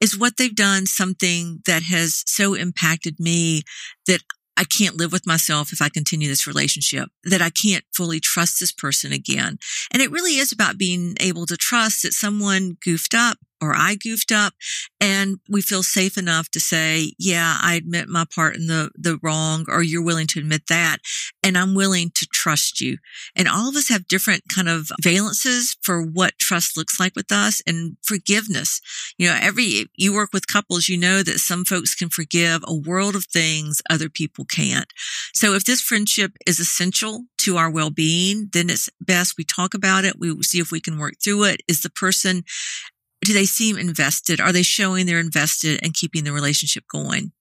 is 0.00 0.18
what 0.18 0.36
they've 0.36 0.54
done 0.54 0.84
something 0.86 1.62
that 1.66 1.84
has 1.84 2.24
so 2.26 2.54
impacted 2.54 3.20
me 3.20 3.62
that 4.08 4.20
I 4.56 4.64
can't 4.64 4.96
live 4.96 5.12
with 5.12 5.26
myself 5.26 5.72
if 5.72 5.80
I 5.80 5.88
continue 5.88 6.28
this 6.28 6.46
relationship, 6.46 7.08
that 7.24 7.40
I 7.40 7.50
can't 7.50 7.84
fully 7.94 8.20
trust 8.20 8.60
this 8.60 8.72
person 8.72 9.12
again. 9.12 9.58
And 9.92 10.02
it 10.02 10.10
really 10.10 10.36
is 10.36 10.52
about 10.52 10.76
being 10.76 11.16
able 11.20 11.46
to 11.46 11.56
trust 11.56 12.02
that 12.02 12.12
someone 12.12 12.76
goofed 12.84 13.14
up 13.14 13.38
or 13.62 13.74
I 13.76 13.94
goofed 13.94 14.32
up 14.32 14.54
and 15.00 15.38
we 15.48 15.62
feel 15.62 15.82
safe 15.82 16.18
enough 16.18 16.50
to 16.50 16.60
say, 16.60 17.12
yeah, 17.18 17.56
I 17.60 17.74
admit 17.74 18.08
my 18.08 18.24
part 18.24 18.56
in 18.56 18.66
the, 18.66 18.90
the 18.94 19.18
wrong 19.22 19.64
or 19.68 19.82
you're 19.82 20.04
willing 20.04 20.26
to 20.28 20.40
admit 20.40 20.66
that. 20.68 20.98
And 21.42 21.56
I'm 21.56 21.74
willing 21.74 22.10
to 22.14 22.26
trust 22.26 22.80
you. 22.80 22.98
And 23.36 23.48
all 23.48 23.68
of 23.68 23.76
us 23.76 23.88
have 23.88 24.08
different 24.08 24.44
kind 24.54 24.68
of 24.68 24.90
valences 25.00 25.76
for 25.80 26.02
what 26.02 26.38
trust 26.38 26.76
looks 26.76 26.98
like 26.98 27.14
with 27.16 27.30
us 27.30 27.62
and 27.66 27.96
forgiveness. 28.02 28.80
You 29.16 29.28
know, 29.28 29.38
every, 29.40 29.86
you 29.96 30.12
work 30.12 30.30
with 30.32 30.46
couples, 30.46 30.88
you 30.88 30.98
know 30.98 31.22
that 31.22 31.38
some 31.38 31.64
folks 31.64 31.94
can 31.94 32.08
forgive 32.08 32.62
a 32.64 32.74
world 32.74 33.14
of 33.14 33.24
things 33.26 33.80
other 33.88 34.08
people 34.08 34.44
can't. 34.44 34.92
So 35.32 35.54
if 35.54 35.64
this 35.64 35.80
friendship 35.80 36.32
is 36.46 36.58
essential 36.58 37.26
to 37.38 37.56
our 37.56 37.70
well-being, 37.70 38.48
then 38.52 38.70
it's 38.70 38.88
best 39.00 39.34
we 39.36 39.44
talk 39.44 39.74
about 39.74 40.04
it. 40.04 40.18
We 40.18 40.42
see 40.42 40.60
if 40.60 40.70
we 40.70 40.80
can 40.80 40.98
work 40.98 41.14
through 41.22 41.44
it. 41.44 41.62
Is 41.68 41.82
the 41.82 41.90
person 41.90 42.44
do 43.24 43.32
they 43.32 43.44
seem 43.44 43.78
invested? 43.78 44.40
Are 44.40 44.52
they 44.52 44.62
showing 44.62 45.06
they're 45.06 45.20
invested 45.20 45.80
and 45.82 45.94
keeping 45.94 46.24
the 46.24 46.32
relationship 46.32 46.84
going? 46.88 47.32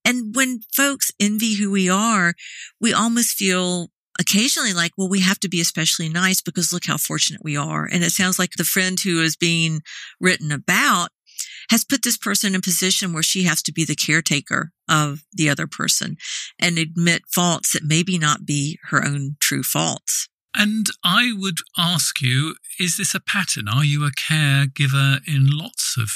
And 0.03 0.35
when 0.35 0.61
folks 0.73 1.11
envy 1.19 1.55
who 1.55 1.71
we 1.71 1.89
are, 1.89 2.33
we 2.79 2.93
almost 2.93 3.35
feel 3.35 3.89
occasionally 4.19 4.73
like, 4.73 4.91
well, 4.97 5.09
we 5.09 5.19
have 5.21 5.39
to 5.39 5.49
be 5.49 5.59
especially 5.59 6.09
nice 6.09 6.41
because 6.41 6.71
look 6.71 6.85
how 6.85 6.97
fortunate 6.97 7.41
we 7.43 7.57
are. 7.57 7.85
And 7.85 8.03
it 8.03 8.11
sounds 8.11 8.39
like 8.39 8.51
the 8.51 8.63
friend 8.63 8.99
who 8.99 9.21
is 9.21 9.35
being 9.35 9.81
written 10.19 10.51
about 10.51 11.09
has 11.69 11.83
put 11.83 12.03
this 12.03 12.17
person 12.17 12.53
in 12.53 12.59
a 12.59 12.61
position 12.61 13.13
where 13.13 13.23
she 13.23 13.43
has 13.43 13.61
to 13.63 13.73
be 13.73 13.85
the 13.85 13.95
caretaker 13.95 14.71
of 14.89 15.23
the 15.33 15.49
other 15.49 15.67
person 15.67 16.17
and 16.59 16.77
admit 16.77 17.23
faults 17.33 17.73
that 17.73 17.83
maybe 17.83 18.17
not 18.17 18.45
be 18.45 18.79
her 18.89 19.03
own 19.05 19.35
true 19.39 19.63
faults. 19.63 20.27
And 20.57 20.87
I 21.03 21.33
would 21.35 21.57
ask 21.77 22.21
you, 22.21 22.55
is 22.79 22.97
this 22.97 23.13
a 23.13 23.19
pattern? 23.19 23.67
Are 23.67 23.83
you 23.83 24.05
a 24.05 24.11
caregiver 24.11 25.19
in 25.27 25.49
lots 25.49 25.97
of 25.97 26.09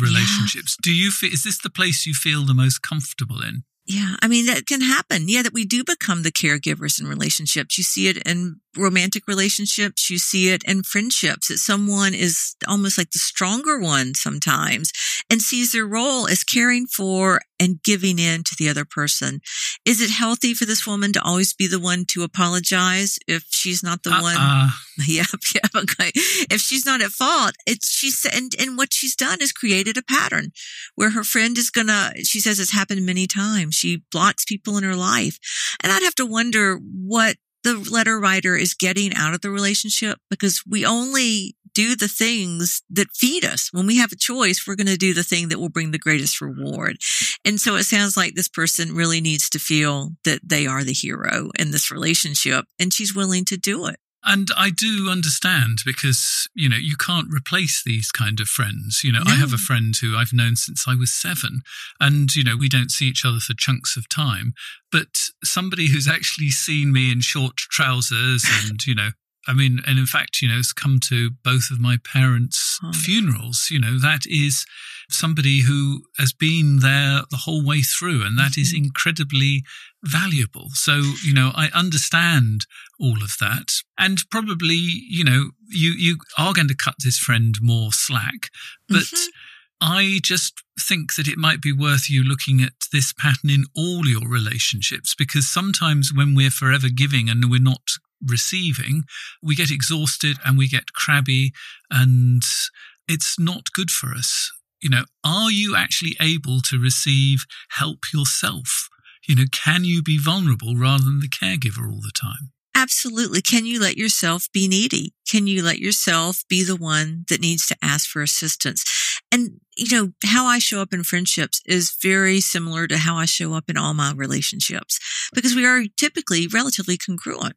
relationships? 0.00 0.76
Yeah. 0.78 0.82
Do 0.82 0.92
you 0.92 1.10
feel, 1.10 1.32
is 1.32 1.44
this 1.44 1.58
the 1.58 1.70
place 1.70 2.06
you 2.06 2.14
feel 2.14 2.44
the 2.44 2.54
most 2.54 2.82
comfortable 2.82 3.40
in? 3.40 3.62
Yeah. 3.86 4.16
I 4.20 4.28
mean, 4.28 4.46
that 4.46 4.66
can 4.66 4.80
happen. 4.80 5.28
Yeah. 5.28 5.42
That 5.42 5.52
we 5.52 5.64
do 5.64 5.84
become 5.84 6.22
the 6.22 6.32
caregivers 6.32 7.00
in 7.00 7.06
relationships. 7.06 7.78
You 7.78 7.84
see 7.84 8.08
it 8.08 8.16
in 8.26 8.60
romantic 8.76 9.26
relationships. 9.26 10.10
You 10.10 10.18
see 10.18 10.48
it 10.48 10.62
in 10.64 10.82
friendships 10.82 11.48
that 11.48 11.58
someone 11.58 12.14
is 12.14 12.56
almost 12.66 12.98
like 12.98 13.10
the 13.10 13.18
stronger 13.18 13.78
one 13.78 14.14
sometimes 14.14 14.92
and 15.30 15.40
sees 15.40 15.72
their 15.72 15.86
role 15.86 16.26
as 16.28 16.44
caring 16.44 16.86
for 16.86 17.40
and 17.60 17.82
giving 17.82 18.18
in 18.18 18.42
to 18.44 18.54
the 18.58 18.68
other 18.68 18.84
person. 18.84 19.40
Is 19.84 20.00
it 20.00 20.10
healthy 20.10 20.54
for 20.54 20.64
this 20.64 20.86
woman 20.86 21.12
to 21.12 21.22
always 21.22 21.54
be 21.54 21.66
the 21.66 21.80
one 21.80 22.04
to 22.06 22.22
apologize 22.22 23.18
if 23.26 23.44
she's 23.50 23.82
not 23.82 24.02
the 24.02 24.10
uh-uh. 24.10 24.22
one? 24.22 24.70
Yep. 25.08 25.26
Yep. 25.54 25.70
Okay. 25.74 26.12
If 26.14 26.60
she's 26.60 26.86
not 26.86 27.02
at 27.02 27.10
fault, 27.10 27.54
it's 27.66 27.90
she's, 27.90 28.24
and, 28.24 28.52
and 28.60 28.78
what 28.78 28.92
she's 28.92 29.16
done 29.16 29.38
is 29.40 29.50
created 29.50 29.96
a 29.96 30.02
pattern 30.02 30.52
where 30.94 31.10
her 31.10 31.24
friend 31.24 31.58
is 31.58 31.70
gonna, 31.70 32.12
she 32.22 32.38
says 32.38 32.60
it's 32.60 32.70
happened 32.70 33.04
many 33.04 33.26
times. 33.26 33.74
She 33.74 34.04
blocks 34.12 34.44
people 34.44 34.76
in 34.76 34.84
her 34.84 34.94
life. 34.94 35.38
And 35.82 35.92
I'd 35.92 36.04
have 36.04 36.14
to 36.16 36.26
wonder 36.26 36.76
what 36.76 37.36
the 37.64 37.74
letter 37.90 38.20
writer 38.20 38.54
is 38.56 38.74
getting 38.74 39.14
out 39.14 39.34
of 39.34 39.40
the 39.40 39.50
relationship 39.50 40.18
because 40.30 40.62
we 40.68 40.84
only 40.86 41.56
do 41.74 41.96
the 41.96 42.08
things 42.08 42.82
that 42.88 43.10
feed 43.12 43.44
us. 43.44 43.70
When 43.72 43.86
we 43.86 43.98
have 43.98 44.12
a 44.12 44.16
choice, 44.16 44.64
we're 44.64 44.76
going 44.76 44.86
to 44.86 44.96
do 44.96 45.12
the 45.12 45.24
thing 45.24 45.48
that 45.48 45.58
will 45.58 45.68
bring 45.68 45.90
the 45.90 45.98
greatest 45.98 46.40
reward. 46.40 46.98
And 47.44 47.58
so 47.58 47.74
it 47.74 47.84
sounds 47.84 48.16
like 48.16 48.34
this 48.34 48.48
person 48.48 48.94
really 48.94 49.20
needs 49.20 49.50
to 49.50 49.58
feel 49.58 50.10
that 50.24 50.40
they 50.44 50.66
are 50.66 50.84
the 50.84 50.92
hero 50.92 51.50
in 51.58 51.72
this 51.72 51.90
relationship 51.90 52.66
and 52.78 52.92
she's 52.92 53.14
willing 53.14 53.44
to 53.46 53.56
do 53.56 53.86
it. 53.86 53.96
And 54.24 54.48
I 54.56 54.70
do 54.70 55.08
understand 55.10 55.78
because, 55.84 56.48
you 56.54 56.68
know, 56.68 56.76
you 56.76 56.96
can't 56.96 57.32
replace 57.32 57.82
these 57.84 58.10
kind 58.10 58.40
of 58.40 58.48
friends. 58.48 59.02
You 59.04 59.12
know, 59.12 59.22
no. 59.22 59.32
I 59.32 59.34
have 59.34 59.52
a 59.52 59.58
friend 59.58 59.94
who 59.94 60.16
I've 60.16 60.32
known 60.32 60.56
since 60.56 60.88
I 60.88 60.94
was 60.94 61.12
seven, 61.12 61.60
and, 62.00 62.34
you 62.34 62.42
know, 62.42 62.56
we 62.56 62.68
don't 62.68 62.90
see 62.90 63.06
each 63.06 63.24
other 63.24 63.38
for 63.38 63.54
chunks 63.54 63.96
of 63.96 64.08
time. 64.08 64.54
But 64.90 65.30
somebody 65.42 65.88
who's 65.88 66.08
actually 66.08 66.50
seen 66.50 66.92
me 66.92 67.12
in 67.12 67.20
short 67.20 67.56
trousers 67.56 68.44
and, 68.64 68.84
you 68.86 68.94
know, 68.94 69.10
I 69.46 69.52
mean, 69.52 69.80
and 69.86 69.98
in 69.98 70.06
fact, 70.06 70.40
you 70.40 70.48
know, 70.48 70.56
has 70.56 70.72
come 70.72 70.98
to 71.08 71.30
both 71.42 71.70
of 71.70 71.78
my 71.78 71.98
parents' 71.98 72.78
oh. 72.82 72.92
funerals. 72.92 73.68
You 73.70 73.78
know, 73.78 73.98
that 73.98 74.22
is 74.26 74.64
somebody 75.10 75.60
who 75.60 76.04
has 76.18 76.32
been 76.32 76.78
there 76.80 77.22
the 77.30 77.42
whole 77.44 77.64
way 77.64 77.82
through, 77.82 78.22
and 78.24 78.38
that 78.38 78.52
mm-hmm. 78.52 78.62
is 78.62 78.74
incredibly 78.74 79.64
valuable. 80.04 80.68
So, 80.72 81.00
you 81.24 81.32
know, 81.32 81.52
I 81.54 81.68
understand 81.74 82.66
all 83.00 83.22
of 83.22 83.36
that. 83.40 83.72
And 83.98 84.18
probably, 84.30 84.76
you 84.76 85.24
know, 85.24 85.50
you, 85.68 85.92
you 85.92 86.18
are 86.38 86.52
going 86.52 86.68
to 86.68 86.76
cut 86.76 86.96
this 87.02 87.18
friend 87.18 87.54
more 87.60 87.92
slack, 87.92 88.50
but 88.88 88.98
mm-hmm. 88.98 89.30
I 89.80 90.20
just 90.22 90.62
think 90.80 91.14
that 91.16 91.28
it 91.28 91.36
might 91.36 91.60
be 91.60 91.72
worth 91.72 92.08
you 92.08 92.22
looking 92.22 92.62
at 92.62 92.72
this 92.92 93.12
pattern 93.12 93.50
in 93.50 93.64
all 93.76 94.06
your 94.06 94.28
relationships 94.28 95.14
because 95.16 95.48
sometimes 95.48 96.12
when 96.14 96.34
we're 96.34 96.50
forever 96.50 96.88
giving 96.94 97.28
and 97.28 97.50
we're 97.50 97.60
not 97.60 97.82
receiving, 98.26 99.04
we 99.42 99.54
get 99.54 99.70
exhausted 99.70 100.38
and 100.44 100.56
we 100.56 100.68
get 100.68 100.92
crabby 100.94 101.52
and 101.90 102.42
it's 103.08 103.38
not 103.38 103.72
good 103.74 103.90
for 103.90 104.12
us. 104.12 104.50
You 104.80 104.90
know, 104.90 105.04
are 105.24 105.50
you 105.50 105.76
actually 105.76 106.16
able 106.20 106.60
to 106.62 106.78
receive 106.78 107.46
help 107.70 108.00
yourself? 108.12 108.88
You 109.26 109.36
know, 109.36 109.44
can 109.50 109.84
you 109.84 110.02
be 110.02 110.18
vulnerable 110.18 110.76
rather 110.76 111.04
than 111.04 111.20
the 111.20 111.28
caregiver 111.28 111.90
all 111.90 112.00
the 112.00 112.12
time? 112.14 112.52
Absolutely. 112.76 113.40
Can 113.40 113.66
you 113.66 113.80
let 113.80 113.96
yourself 113.96 114.48
be 114.52 114.66
needy? 114.66 115.14
Can 115.28 115.46
you 115.46 115.62
let 115.62 115.78
yourself 115.78 116.42
be 116.48 116.64
the 116.64 116.76
one 116.76 117.24
that 117.28 117.40
needs 117.40 117.66
to 117.68 117.76
ask 117.80 118.08
for 118.08 118.20
assistance? 118.20 118.84
And, 119.30 119.60
you 119.76 119.96
know, 119.96 120.12
how 120.24 120.46
I 120.46 120.58
show 120.58 120.80
up 120.80 120.92
in 120.92 121.04
friendships 121.04 121.62
is 121.66 121.96
very 122.02 122.40
similar 122.40 122.86
to 122.88 122.98
how 122.98 123.16
I 123.16 123.26
show 123.26 123.54
up 123.54 123.70
in 123.70 123.76
all 123.76 123.94
my 123.94 124.12
relationships 124.14 124.98
because 125.32 125.54
we 125.54 125.64
are 125.64 125.84
typically 125.96 126.48
relatively 126.48 126.98
congruent 126.98 127.54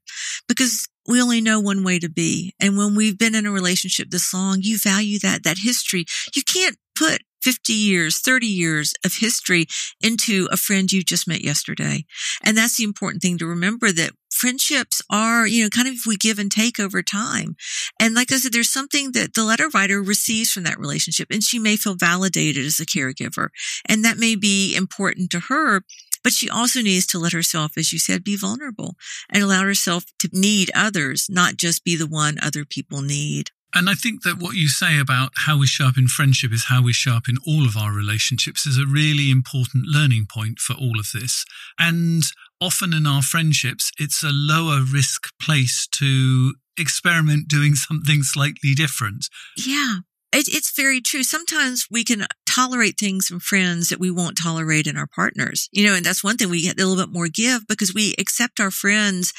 because 0.47 0.87
we 1.07 1.21
only 1.21 1.41
know 1.41 1.59
one 1.59 1.83
way 1.83 1.99
to 1.99 2.09
be. 2.09 2.53
And 2.59 2.77
when 2.77 2.95
we've 2.95 3.17
been 3.17 3.35
in 3.35 3.45
a 3.45 3.51
relationship 3.51 4.09
this 4.11 4.33
long, 4.33 4.59
you 4.61 4.77
value 4.77 5.19
that, 5.19 5.43
that 5.43 5.57
history. 5.59 6.05
You 6.35 6.43
can't 6.43 6.77
put 6.95 7.21
50 7.41 7.73
years, 7.73 8.19
30 8.19 8.47
years 8.47 8.93
of 9.05 9.15
history 9.15 9.65
into 10.01 10.47
a 10.51 10.57
friend 10.57 10.91
you 10.91 11.03
just 11.03 11.27
met 11.27 11.41
yesterday. 11.41 12.05
And 12.43 12.57
that's 12.57 12.77
the 12.77 12.83
important 12.83 13.21
thing 13.21 13.37
to 13.37 13.45
remember 13.45 13.91
that 13.91 14.11
friendships 14.31 15.01
are, 15.09 15.47
you 15.47 15.63
know, 15.63 15.69
kind 15.69 15.87
of 15.87 15.95
we 16.05 16.15
give 16.15 16.39
and 16.39 16.51
take 16.51 16.79
over 16.79 17.01
time. 17.01 17.55
And 17.99 18.13
like 18.13 18.31
I 18.31 18.37
said, 18.37 18.53
there's 18.53 18.71
something 18.71 19.11
that 19.13 19.33
the 19.33 19.43
letter 19.43 19.69
writer 19.73 20.01
receives 20.01 20.51
from 20.51 20.63
that 20.63 20.79
relationship 20.79 21.27
and 21.31 21.43
she 21.43 21.59
may 21.59 21.75
feel 21.75 21.95
validated 21.95 22.65
as 22.65 22.79
a 22.79 22.85
caregiver. 22.85 23.49
And 23.85 24.03
that 24.05 24.17
may 24.17 24.35
be 24.35 24.75
important 24.75 25.31
to 25.31 25.41
her. 25.49 25.81
But 26.23 26.33
she 26.33 26.49
also 26.49 26.81
needs 26.81 27.07
to 27.07 27.19
let 27.19 27.31
herself, 27.31 27.77
as 27.77 27.93
you 27.93 27.99
said, 27.99 28.23
be 28.23 28.35
vulnerable 28.35 28.95
and 29.29 29.41
allow 29.41 29.63
herself 29.63 30.03
to 30.19 30.29
need 30.33 30.69
others, 30.75 31.27
not 31.29 31.55
just 31.55 31.85
be 31.85 31.95
the 31.95 32.07
one 32.07 32.37
other 32.41 32.65
people 32.65 33.01
need. 33.01 33.51
And 33.73 33.89
I 33.89 33.93
think 33.93 34.23
that 34.23 34.39
what 34.39 34.55
you 34.55 34.67
say 34.69 34.99
about 34.99 35.31
how 35.35 35.57
we 35.57 35.67
in 35.97 36.07
friendship 36.07 36.53
is 36.53 36.65
how 36.65 36.81
we 36.81 36.93
in 37.27 37.37
all 37.45 37.65
of 37.65 37.75
our 37.75 37.91
relationships 37.91 38.65
is 38.65 38.77
a 38.77 38.85
really 38.85 39.29
important 39.29 39.85
learning 39.85 40.27
point 40.31 40.59
for 40.59 40.73
all 40.73 40.99
of 40.99 41.11
this. 41.13 41.45
And 41.77 42.23
often 42.61 42.93
in 42.93 43.05
our 43.05 43.21
friendships, 43.21 43.91
it's 43.99 44.23
a 44.23 44.31
lower 44.31 44.81
risk 44.81 45.27
place 45.41 45.87
to 45.93 46.55
experiment 46.77 47.47
doing 47.47 47.75
something 47.87 48.23
slightly 48.23 48.73
different. 48.73 49.27
Yeah. 49.57 49.97
It, 50.33 50.47
it's 50.49 50.75
very 50.75 51.01
true. 51.01 51.23
Sometimes 51.23 51.87
we 51.89 52.03
can 52.03 52.25
tolerate 52.45 52.97
things 52.97 53.27
from 53.27 53.39
friends 53.39 53.89
that 53.89 53.99
we 53.99 54.11
won't 54.11 54.37
tolerate 54.41 54.87
in 54.87 54.97
our 54.97 55.07
partners. 55.07 55.69
You 55.71 55.85
know, 55.85 55.93
and 55.93 56.05
that's 56.05 56.23
one 56.23 56.37
thing 56.37 56.49
we 56.49 56.61
get 56.61 56.79
a 56.79 56.85
little 56.85 57.03
bit 57.03 57.13
more 57.13 57.27
give 57.27 57.67
because 57.67 57.93
we 57.93 58.15
accept 58.17 58.59
our 58.59 58.71
friends 58.71 59.33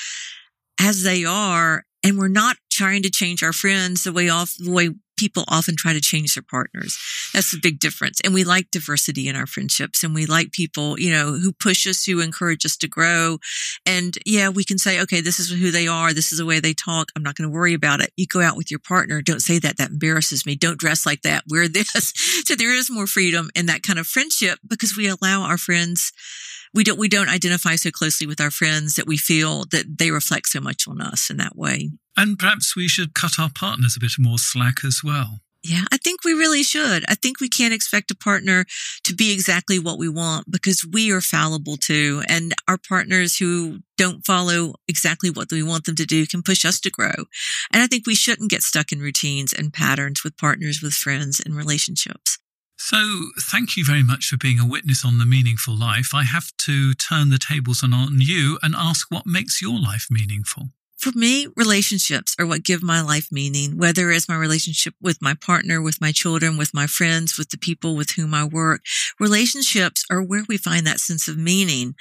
as 0.80 1.02
they 1.02 1.24
are 1.24 1.84
and 2.04 2.18
we're 2.18 2.28
not 2.28 2.56
trying 2.78 3.02
to 3.02 3.10
change 3.10 3.42
our 3.42 3.52
friends 3.52 4.04
the 4.04 4.12
way 4.12 4.28
off 4.28 4.54
the 4.56 4.70
way 4.70 4.90
people 5.18 5.44
often 5.48 5.74
try 5.76 5.92
to 5.92 6.00
change 6.00 6.34
their 6.34 6.44
partners. 6.48 6.96
That's 7.34 7.50
the 7.50 7.58
big 7.60 7.80
difference. 7.80 8.20
And 8.22 8.32
we 8.32 8.44
like 8.44 8.70
diversity 8.70 9.28
in 9.28 9.34
our 9.34 9.46
friendships 9.46 10.04
and 10.04 10.14
we 10.14 10.26
like 10.26 10.52
people, 10.52 10.98
you 10.98 11.10
know, 11.10 11.32
who 11.32 11.52
push 11.52 11.86
us, 11.88 12.04
who 12.04 12.20
encourage 12.20 12.64
us 12.64 12.76
to 12.76 12.88
grow. 12.88 13.38
And 13.84 14.16
yeah, 14.24 14.48
we 14.48 14.62
can 14.62 14.78
say, 14.78 15.00
okay, 15.02 15.20
this 15.20 15.40
is 15.40 15.50
who 15.50 15.72
they 15.72 15.88
are. 15.88 16.12
This 16.12 16.30
is 16.30 16.38
the 16.38 16.46
way 16.46 16.60
they 16.60 16.72
talk. 16.72 17.10
I'm 17.16 17.24
not 17.24 17.34
going 17.34 17.50
to 17.50 17.54
worry 17.54 17.74
about 17.74 18.00
it. 18.00 18.12
You 18.16 18.26
go 18.26 18.40
out 18.40 18.56
with 18.56 18.70
your 18.70 18.80
partner. 18.80 19.20
Don't 19.20 19.42
say 19.42 19.58
that. 19.58 19.76
That 19.76 19.90
embarrasses 19.90 20.46
me. 20.46 20.54
Don't 20.54 20.78
dress 20.78 21.04
like 21.04 21.22
that. 21.22 21.44
Wear 21.48 21.66
this. 21.68 22.12
so 22.46 22.54
there 22.54 22.72
is 22.72 22.88
more 22.88 23.08
freedom 23.08 23.50
in 23.56 23.66
that 23.66 23.82
kind 23.82 23.98
of 23.98 24.06
friendship 24.06 24.60
because 24.66 24.96
we 24.96 25.08
allow 25.08 25.42
our 25.42 25.58
friends 25.58 26.12
we 26.74 26.84
don't 26.84 26.98
we 26.98 27.08
don't 27.08 27.28
identify 27.28 27.76
so 27.76 27.90
closely 27.90 28.26
with 28.26 28.40
our 28.40 28.50
friends 28.50 28.94
that 28.94 29.06
we 29.06 29.16
feel 29.16 29.64
that 29.70 29.98
they 29.98 30.10
reflect 30.10 30.48
so 30.48 30.60
much 30.60 30.86
on 30.88 31.00
us 31.00 31.30
in 31.30 31.36
that 31.38 31.56
way. 31.56 31.90
And 32.16 32.38
perhaps 32.38 32.74
we 32.76 32.88
should 32.88 33.14
cut 33.14 33.38
our 33.38 33.50
partners 33.54 33.96
a 33.96 34.00
bit 34.00 34.12
more 34.18 34.38
slack 34.38 34.84
as 34.84 35.02
well. 35.04 35.40
Yeah, 35.64 35.82
I 35.92 35.96
think 35.96 36.24
we 36.24 36.32
really 36.32 36.62
should. 36.62 37.04
I 37.08 37.14
think 37.14 37.40
we 37.40 37.48
can't 37.48 37.74
expect 37.74 38.12
a 38.12 38.16
partner 38.16 38.64
to 39.04 39.14
be 39.14 39.32
exactly 39.32 39.78
what 39.78 39.98
we 39.98 40.08
want 40.08 40.50
because 40.50 40.86
we 40.90 41.10
are 41.10 41.20
fallible 41.20 41.76
too. 41.76 42.22
And 42.28 42.54
our 42.68 42.78
partners 42.78 43.36
who 43.36 43.80
don't 43.96 44.24
follow 44.24 44.74
exactly 44.86 45.30
what 45.30 45.50
we 45.50 45.62
want 45.64 45.84
them 45.84 45.96
to 45.96 46.06
do 46.06 46.26
can 46.26 46.42
push 46.42 46.64
us 46.64 46.78
to 46.80 46.90
grow. 46.90 47.12
And 47.72 47.82
I 47.82 47.88
think 47.88 48.06
we 48.06 48.14
shouldn't 48.14 48.50
get 48.50 48.62
stuck 48.62 48.92
in 48.92 49.00
routines 49.00 49.52
and 49.52 49.72
patterns 49.72 50.22
with 50.22 50.36
partners, 50.36 50.80
with 50.80 50.94
friends 50.94 51.40
and 51.44 51.56
relationships. 51.56 52.38
So, 52.80 53.30
thank 53.40 53.76
you 53.76 53.84
very 53.84 54.04
much 54.04 54.26
for 54.28 54.36
being 54.36 54.60
a 54.60 54.66
witness 54.66 55.04
on 55.04 55.18
the 55.18 55.26
meaningful 55.26 55.76
life. 55.76 56.14
I 56.14 56.22
have 56.22 56.56
to 56.58 56.94
turn 56.94 57.28
the 57.28 57.38
tables 57.38 57.82
on, 57.82 57.92
on 57.92 58.20
you 58.20 58.58
and 58.62 58.74
ask 58.76 59.10
what 59.10 59.26
makes 59.26 59.60
your 59.60 59.80
life 59.80 60.06
meaningful. 60.10 60.68
For 60.96 61.10
me, 61.12 61.48
relationships 61.56 62.34
are 62.38 62.46
what 62.46 62.62
give 62.62 62.82
my 62.82 63.00
life 63.00 63.28
meaning, 63.32 63.78
whether 63.78 64.10
it's 64.10 64.28
my 64.28 64.36
relationship 64.36 64.94
with 65.00 65.18
my 65.20 65.34
partner, 65.34 65.82
with 65.82 66.00
my 66.00 66.12
children, 66.12 66.56
with 66.56 66.72
my 66.72 66.86
friends, 66.86 67.36
with 67.36 67.50
the 67.50 67.58
people 67.58 67.96
with 67.96 68.12
whom 68.12 68.32
I 68.32 68.44
work. 68.44 68.80
Relationships 69.18 70.04
are 70.10 70.22
where 70.22 70.44
we 70.48 70.56
find 70.56 70.86
that 70.86 71.00
sense 71.00 71.28
of 71.28 71.36
meaning. 71.36 71.94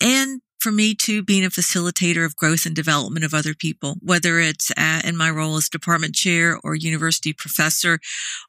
And 0.00 0.42
for 0.68 0.72
me 0.72 0.94
too, 0.94 1.22
being 1.22 1.46
a 1.46 1.48
facilitator 1.48 2.26
of 2.26 2.36
growth 2.36 2.66
and 2.66 2.76
development 2.76 3.24
of 3.24 3.32
other 3.32 3.54
people, 3.54 3.96
whether 4.02 4.38
it's 4.38 4.70
at, 4.76 5.02
in 5.06 5.16
my 5.16 5.30
role 5.30 5.56
as 5.56 5.66
department 5.70 6.14
chair 6.14 6.58
or 6.62 6.74
university 6.74 7.32
professor 7.32 7.98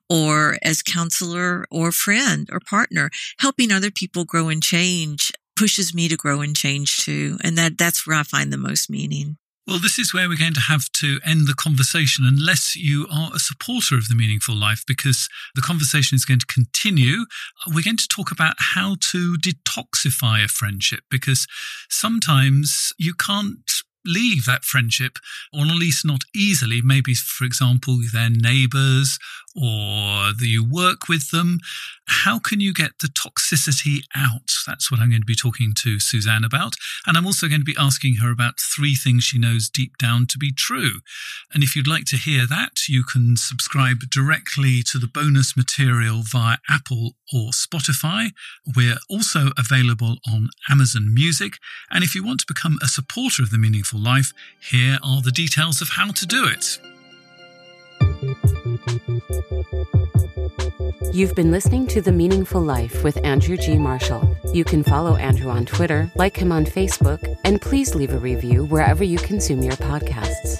or 0.09 0.57
as 0.61 0.81
counselor 0.81 1.65
or 1.71 1.93
friend 1.93 2.49
or 2.51 2.59
partner, 2.59 3.09
helping 3.39 3.71
other 3.71 3.89
people 3.89 4.25
grow 4.25 4.49
and 4.49 4.61
change 4.61 5.31
pushes 5.55 5.93
me 5.93 6.09
to 6.09 6.17
grow 6.17 6.41
and 6.41 6.57
change 6.57 6.97
too. 6.97 7.37
And 7.41 7.57
that, 7.57 7.77
that's 7.77 8.05
where 8.05 8.17
I 8.17 8.23
find 8.23 8.51
the 8.51 8.57
most 8.57 8.89
meaning. 8.89 9.37
Well, 9.69 9.77
this 9.77 9.99
is 9.99 10.15
where 10.15 10.27
we're 10.27 10.35
going 10.35 10.55
to 10.55 10.61
have 10.61 10.91
to 10.93 11.19
end 11.23 11.47
the 11.47 11.53
conversation 11.53 12.25
unless 12.25 12.75
you 12.75 13.05
are 13.13 13.29
a 13.35 13.39
supporter 13.39 13.95
of 13.99 14.07
the 14.07 14.15
meaningful 14.15 14.55
life, 14.55 14.83
because 14.87 15.29
the 15.53 15.61
conversation 15.61 16.15
is 16.15 16.25
going 16.25 16.39
to 16.39 16.45
continue. 16.47 17.25
We're 17.67 17.83
going 17.83 17.97
to 17.97 18.07
talk 18.07 18.31
about 18.31 18.55
how 18.57 18.95
to 19.11 19.35
detoxify 19.35 20.43
a 20.43 20.47
friendship, 20.47 21.01
because 21.11 21.45
sometimes 21.87 22.93
you 22.97 23.13
can't 23.13 23.69
leave 24.03 24.45
that 24.45 24.63
friendship, 24.63 25.19
or 25.53 25.65
at 25.65 25.75
least 25.75 26.03
not 26.03 26.23
easily. 26.35 26.81
Maybe, 26.81 27.13
for 27.13 27.45
example, 27.45 27.99
their 28.11 28.31
neighbors 28.31 29.19
or 29.61 30.31
you 30.39 30.65
work 30.65 31.07
with 31.07 31.31
them. 31.31 31.59
How 32.07 32.39
can 32.39 32.59
you 32.59 32.73
get 32.73 32.91
the 33.01 33.07
toxicity 33.07 34.03
out? 34.15 34.49
That's 34.65 34.89
what 34.89 34.99
I'm 34.99 35.09
going 35.09 35.21
to 35.21 35.25
be 35.25 35.35
talking 35.35 35.73
to 35.83 35.99
Suzanne 35.99 36.43
about. 36.43 36.75
And 37.05 37.17
I'm 37.17 37.25
also 37.25 37.47
going 37.47 37.61
to 37.61 37.65
be 37.65 37.75
asking 37.77 38.15
her 38.15 38.31
about 38.31 38.59
three 38.59 38.95
things 38.95 39.23
she 39.23 39.37
knows 39.37 39.69
deep 39.69 39.97
down 39.97 40.25
to 40.27 40.37
be 40.37 40.51
true. 40.51 41.01
And 41.53 41.63
if 41.63 41.75
you'd 41.75 41.87
like 41.87 42.05
to 42.05 42.17
hear 42.17 42.47
that, 42.47 42.87
you 42.87 43.03
can 43.03 43.35
subscribe 43.37 44.09
directly 44.09 44.81
to 44.91 44.97
the 44.97 45.07
bonus 45.07 45.55
material 45.55 46.23
via 46.23 46.57
Apple 46.69 47.15
or 47.33 47.51
Spotify. 47.51 48.31
We're 48.75 48.97
also 49.09 49.51
available 49.57 50.17
on 50.27 50.49
Amazon 50.69 51.13
Music. 51.13 51.53
And 51.91 52.03
if 52.03 52.15
you 52.15 52.23
want 52.23 52.39
to 52.41 52.45
become 52.47 52.79
a 52.81 52.87
supporter 52.87 53.43
of 53.43 53.51
The 53.51 53.57
Meaningful 53.57 53.99
Life, 53.99 54.33
here 54.61 54.97
are 55.03 55.21
the 55.21 55.31
details 55.31 55.81
of 55.81 55.89
how 55.89 56.11
to 56.11 56.25
do 56.25 56.45
it. 56.45 56.79
You've 61.11 61.35
been 61.35 61.51
listening 61.51 61.87
to 61.87 62.01
The 62.01 62.11
Meaningful 62.11 62.61
Life 62.61 63.03
with 63.03 63.23
Andrew 63.25 63.57
G. 63.57 63.77
Marshall. 63.77 64.37
You 64.53 64.63
can 64.63 64.83
follow 64.83 65.15
Andrew 65.15 65.49
on 65.49 65.65
Twitter, 65.65 66.11
like 66.15 66.37
him 66.37 66.51
on 66.51 66.65
Facebook, 66.65 67.21
and 67.43 67.61
please 67.61 67.95
leave 67.95 68.13
a 68.13 68.19
review 68.19 68.65
wherever 68.65 69.03
you 69.03 69.17
consume 69.17 69.63
your 69.63 69.73
podcasts. 69.73 70.59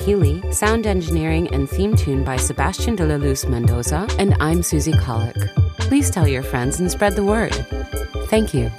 Healy, 0.01 0.41
sound 0.51 0.87
engineering 0.87 1.47
and 1.53 1.69
theme 1.69 1.95
tune 1.95 2.23
by 2.23 2.35
Sebastian 2.35 2.95
de 2.95 3.05
la 3.05 3.17
Luz 3.17 3.45
Mendoza, 3.45 4.07
and 4.17 4.35
I'm 4.39 4.63
Susie 4.63 4.93
Colick. 4.93 5.37
Please 5.77 6.09
tell 6.09 6.27
your 6.27 6.41
friends 6.41 6.79
and 6.79 6.89
spread 6.89 7.15
the 7.15 7.23
word. 7.23 7.53
Thank 8.27 8.51
you. 8.51 8.71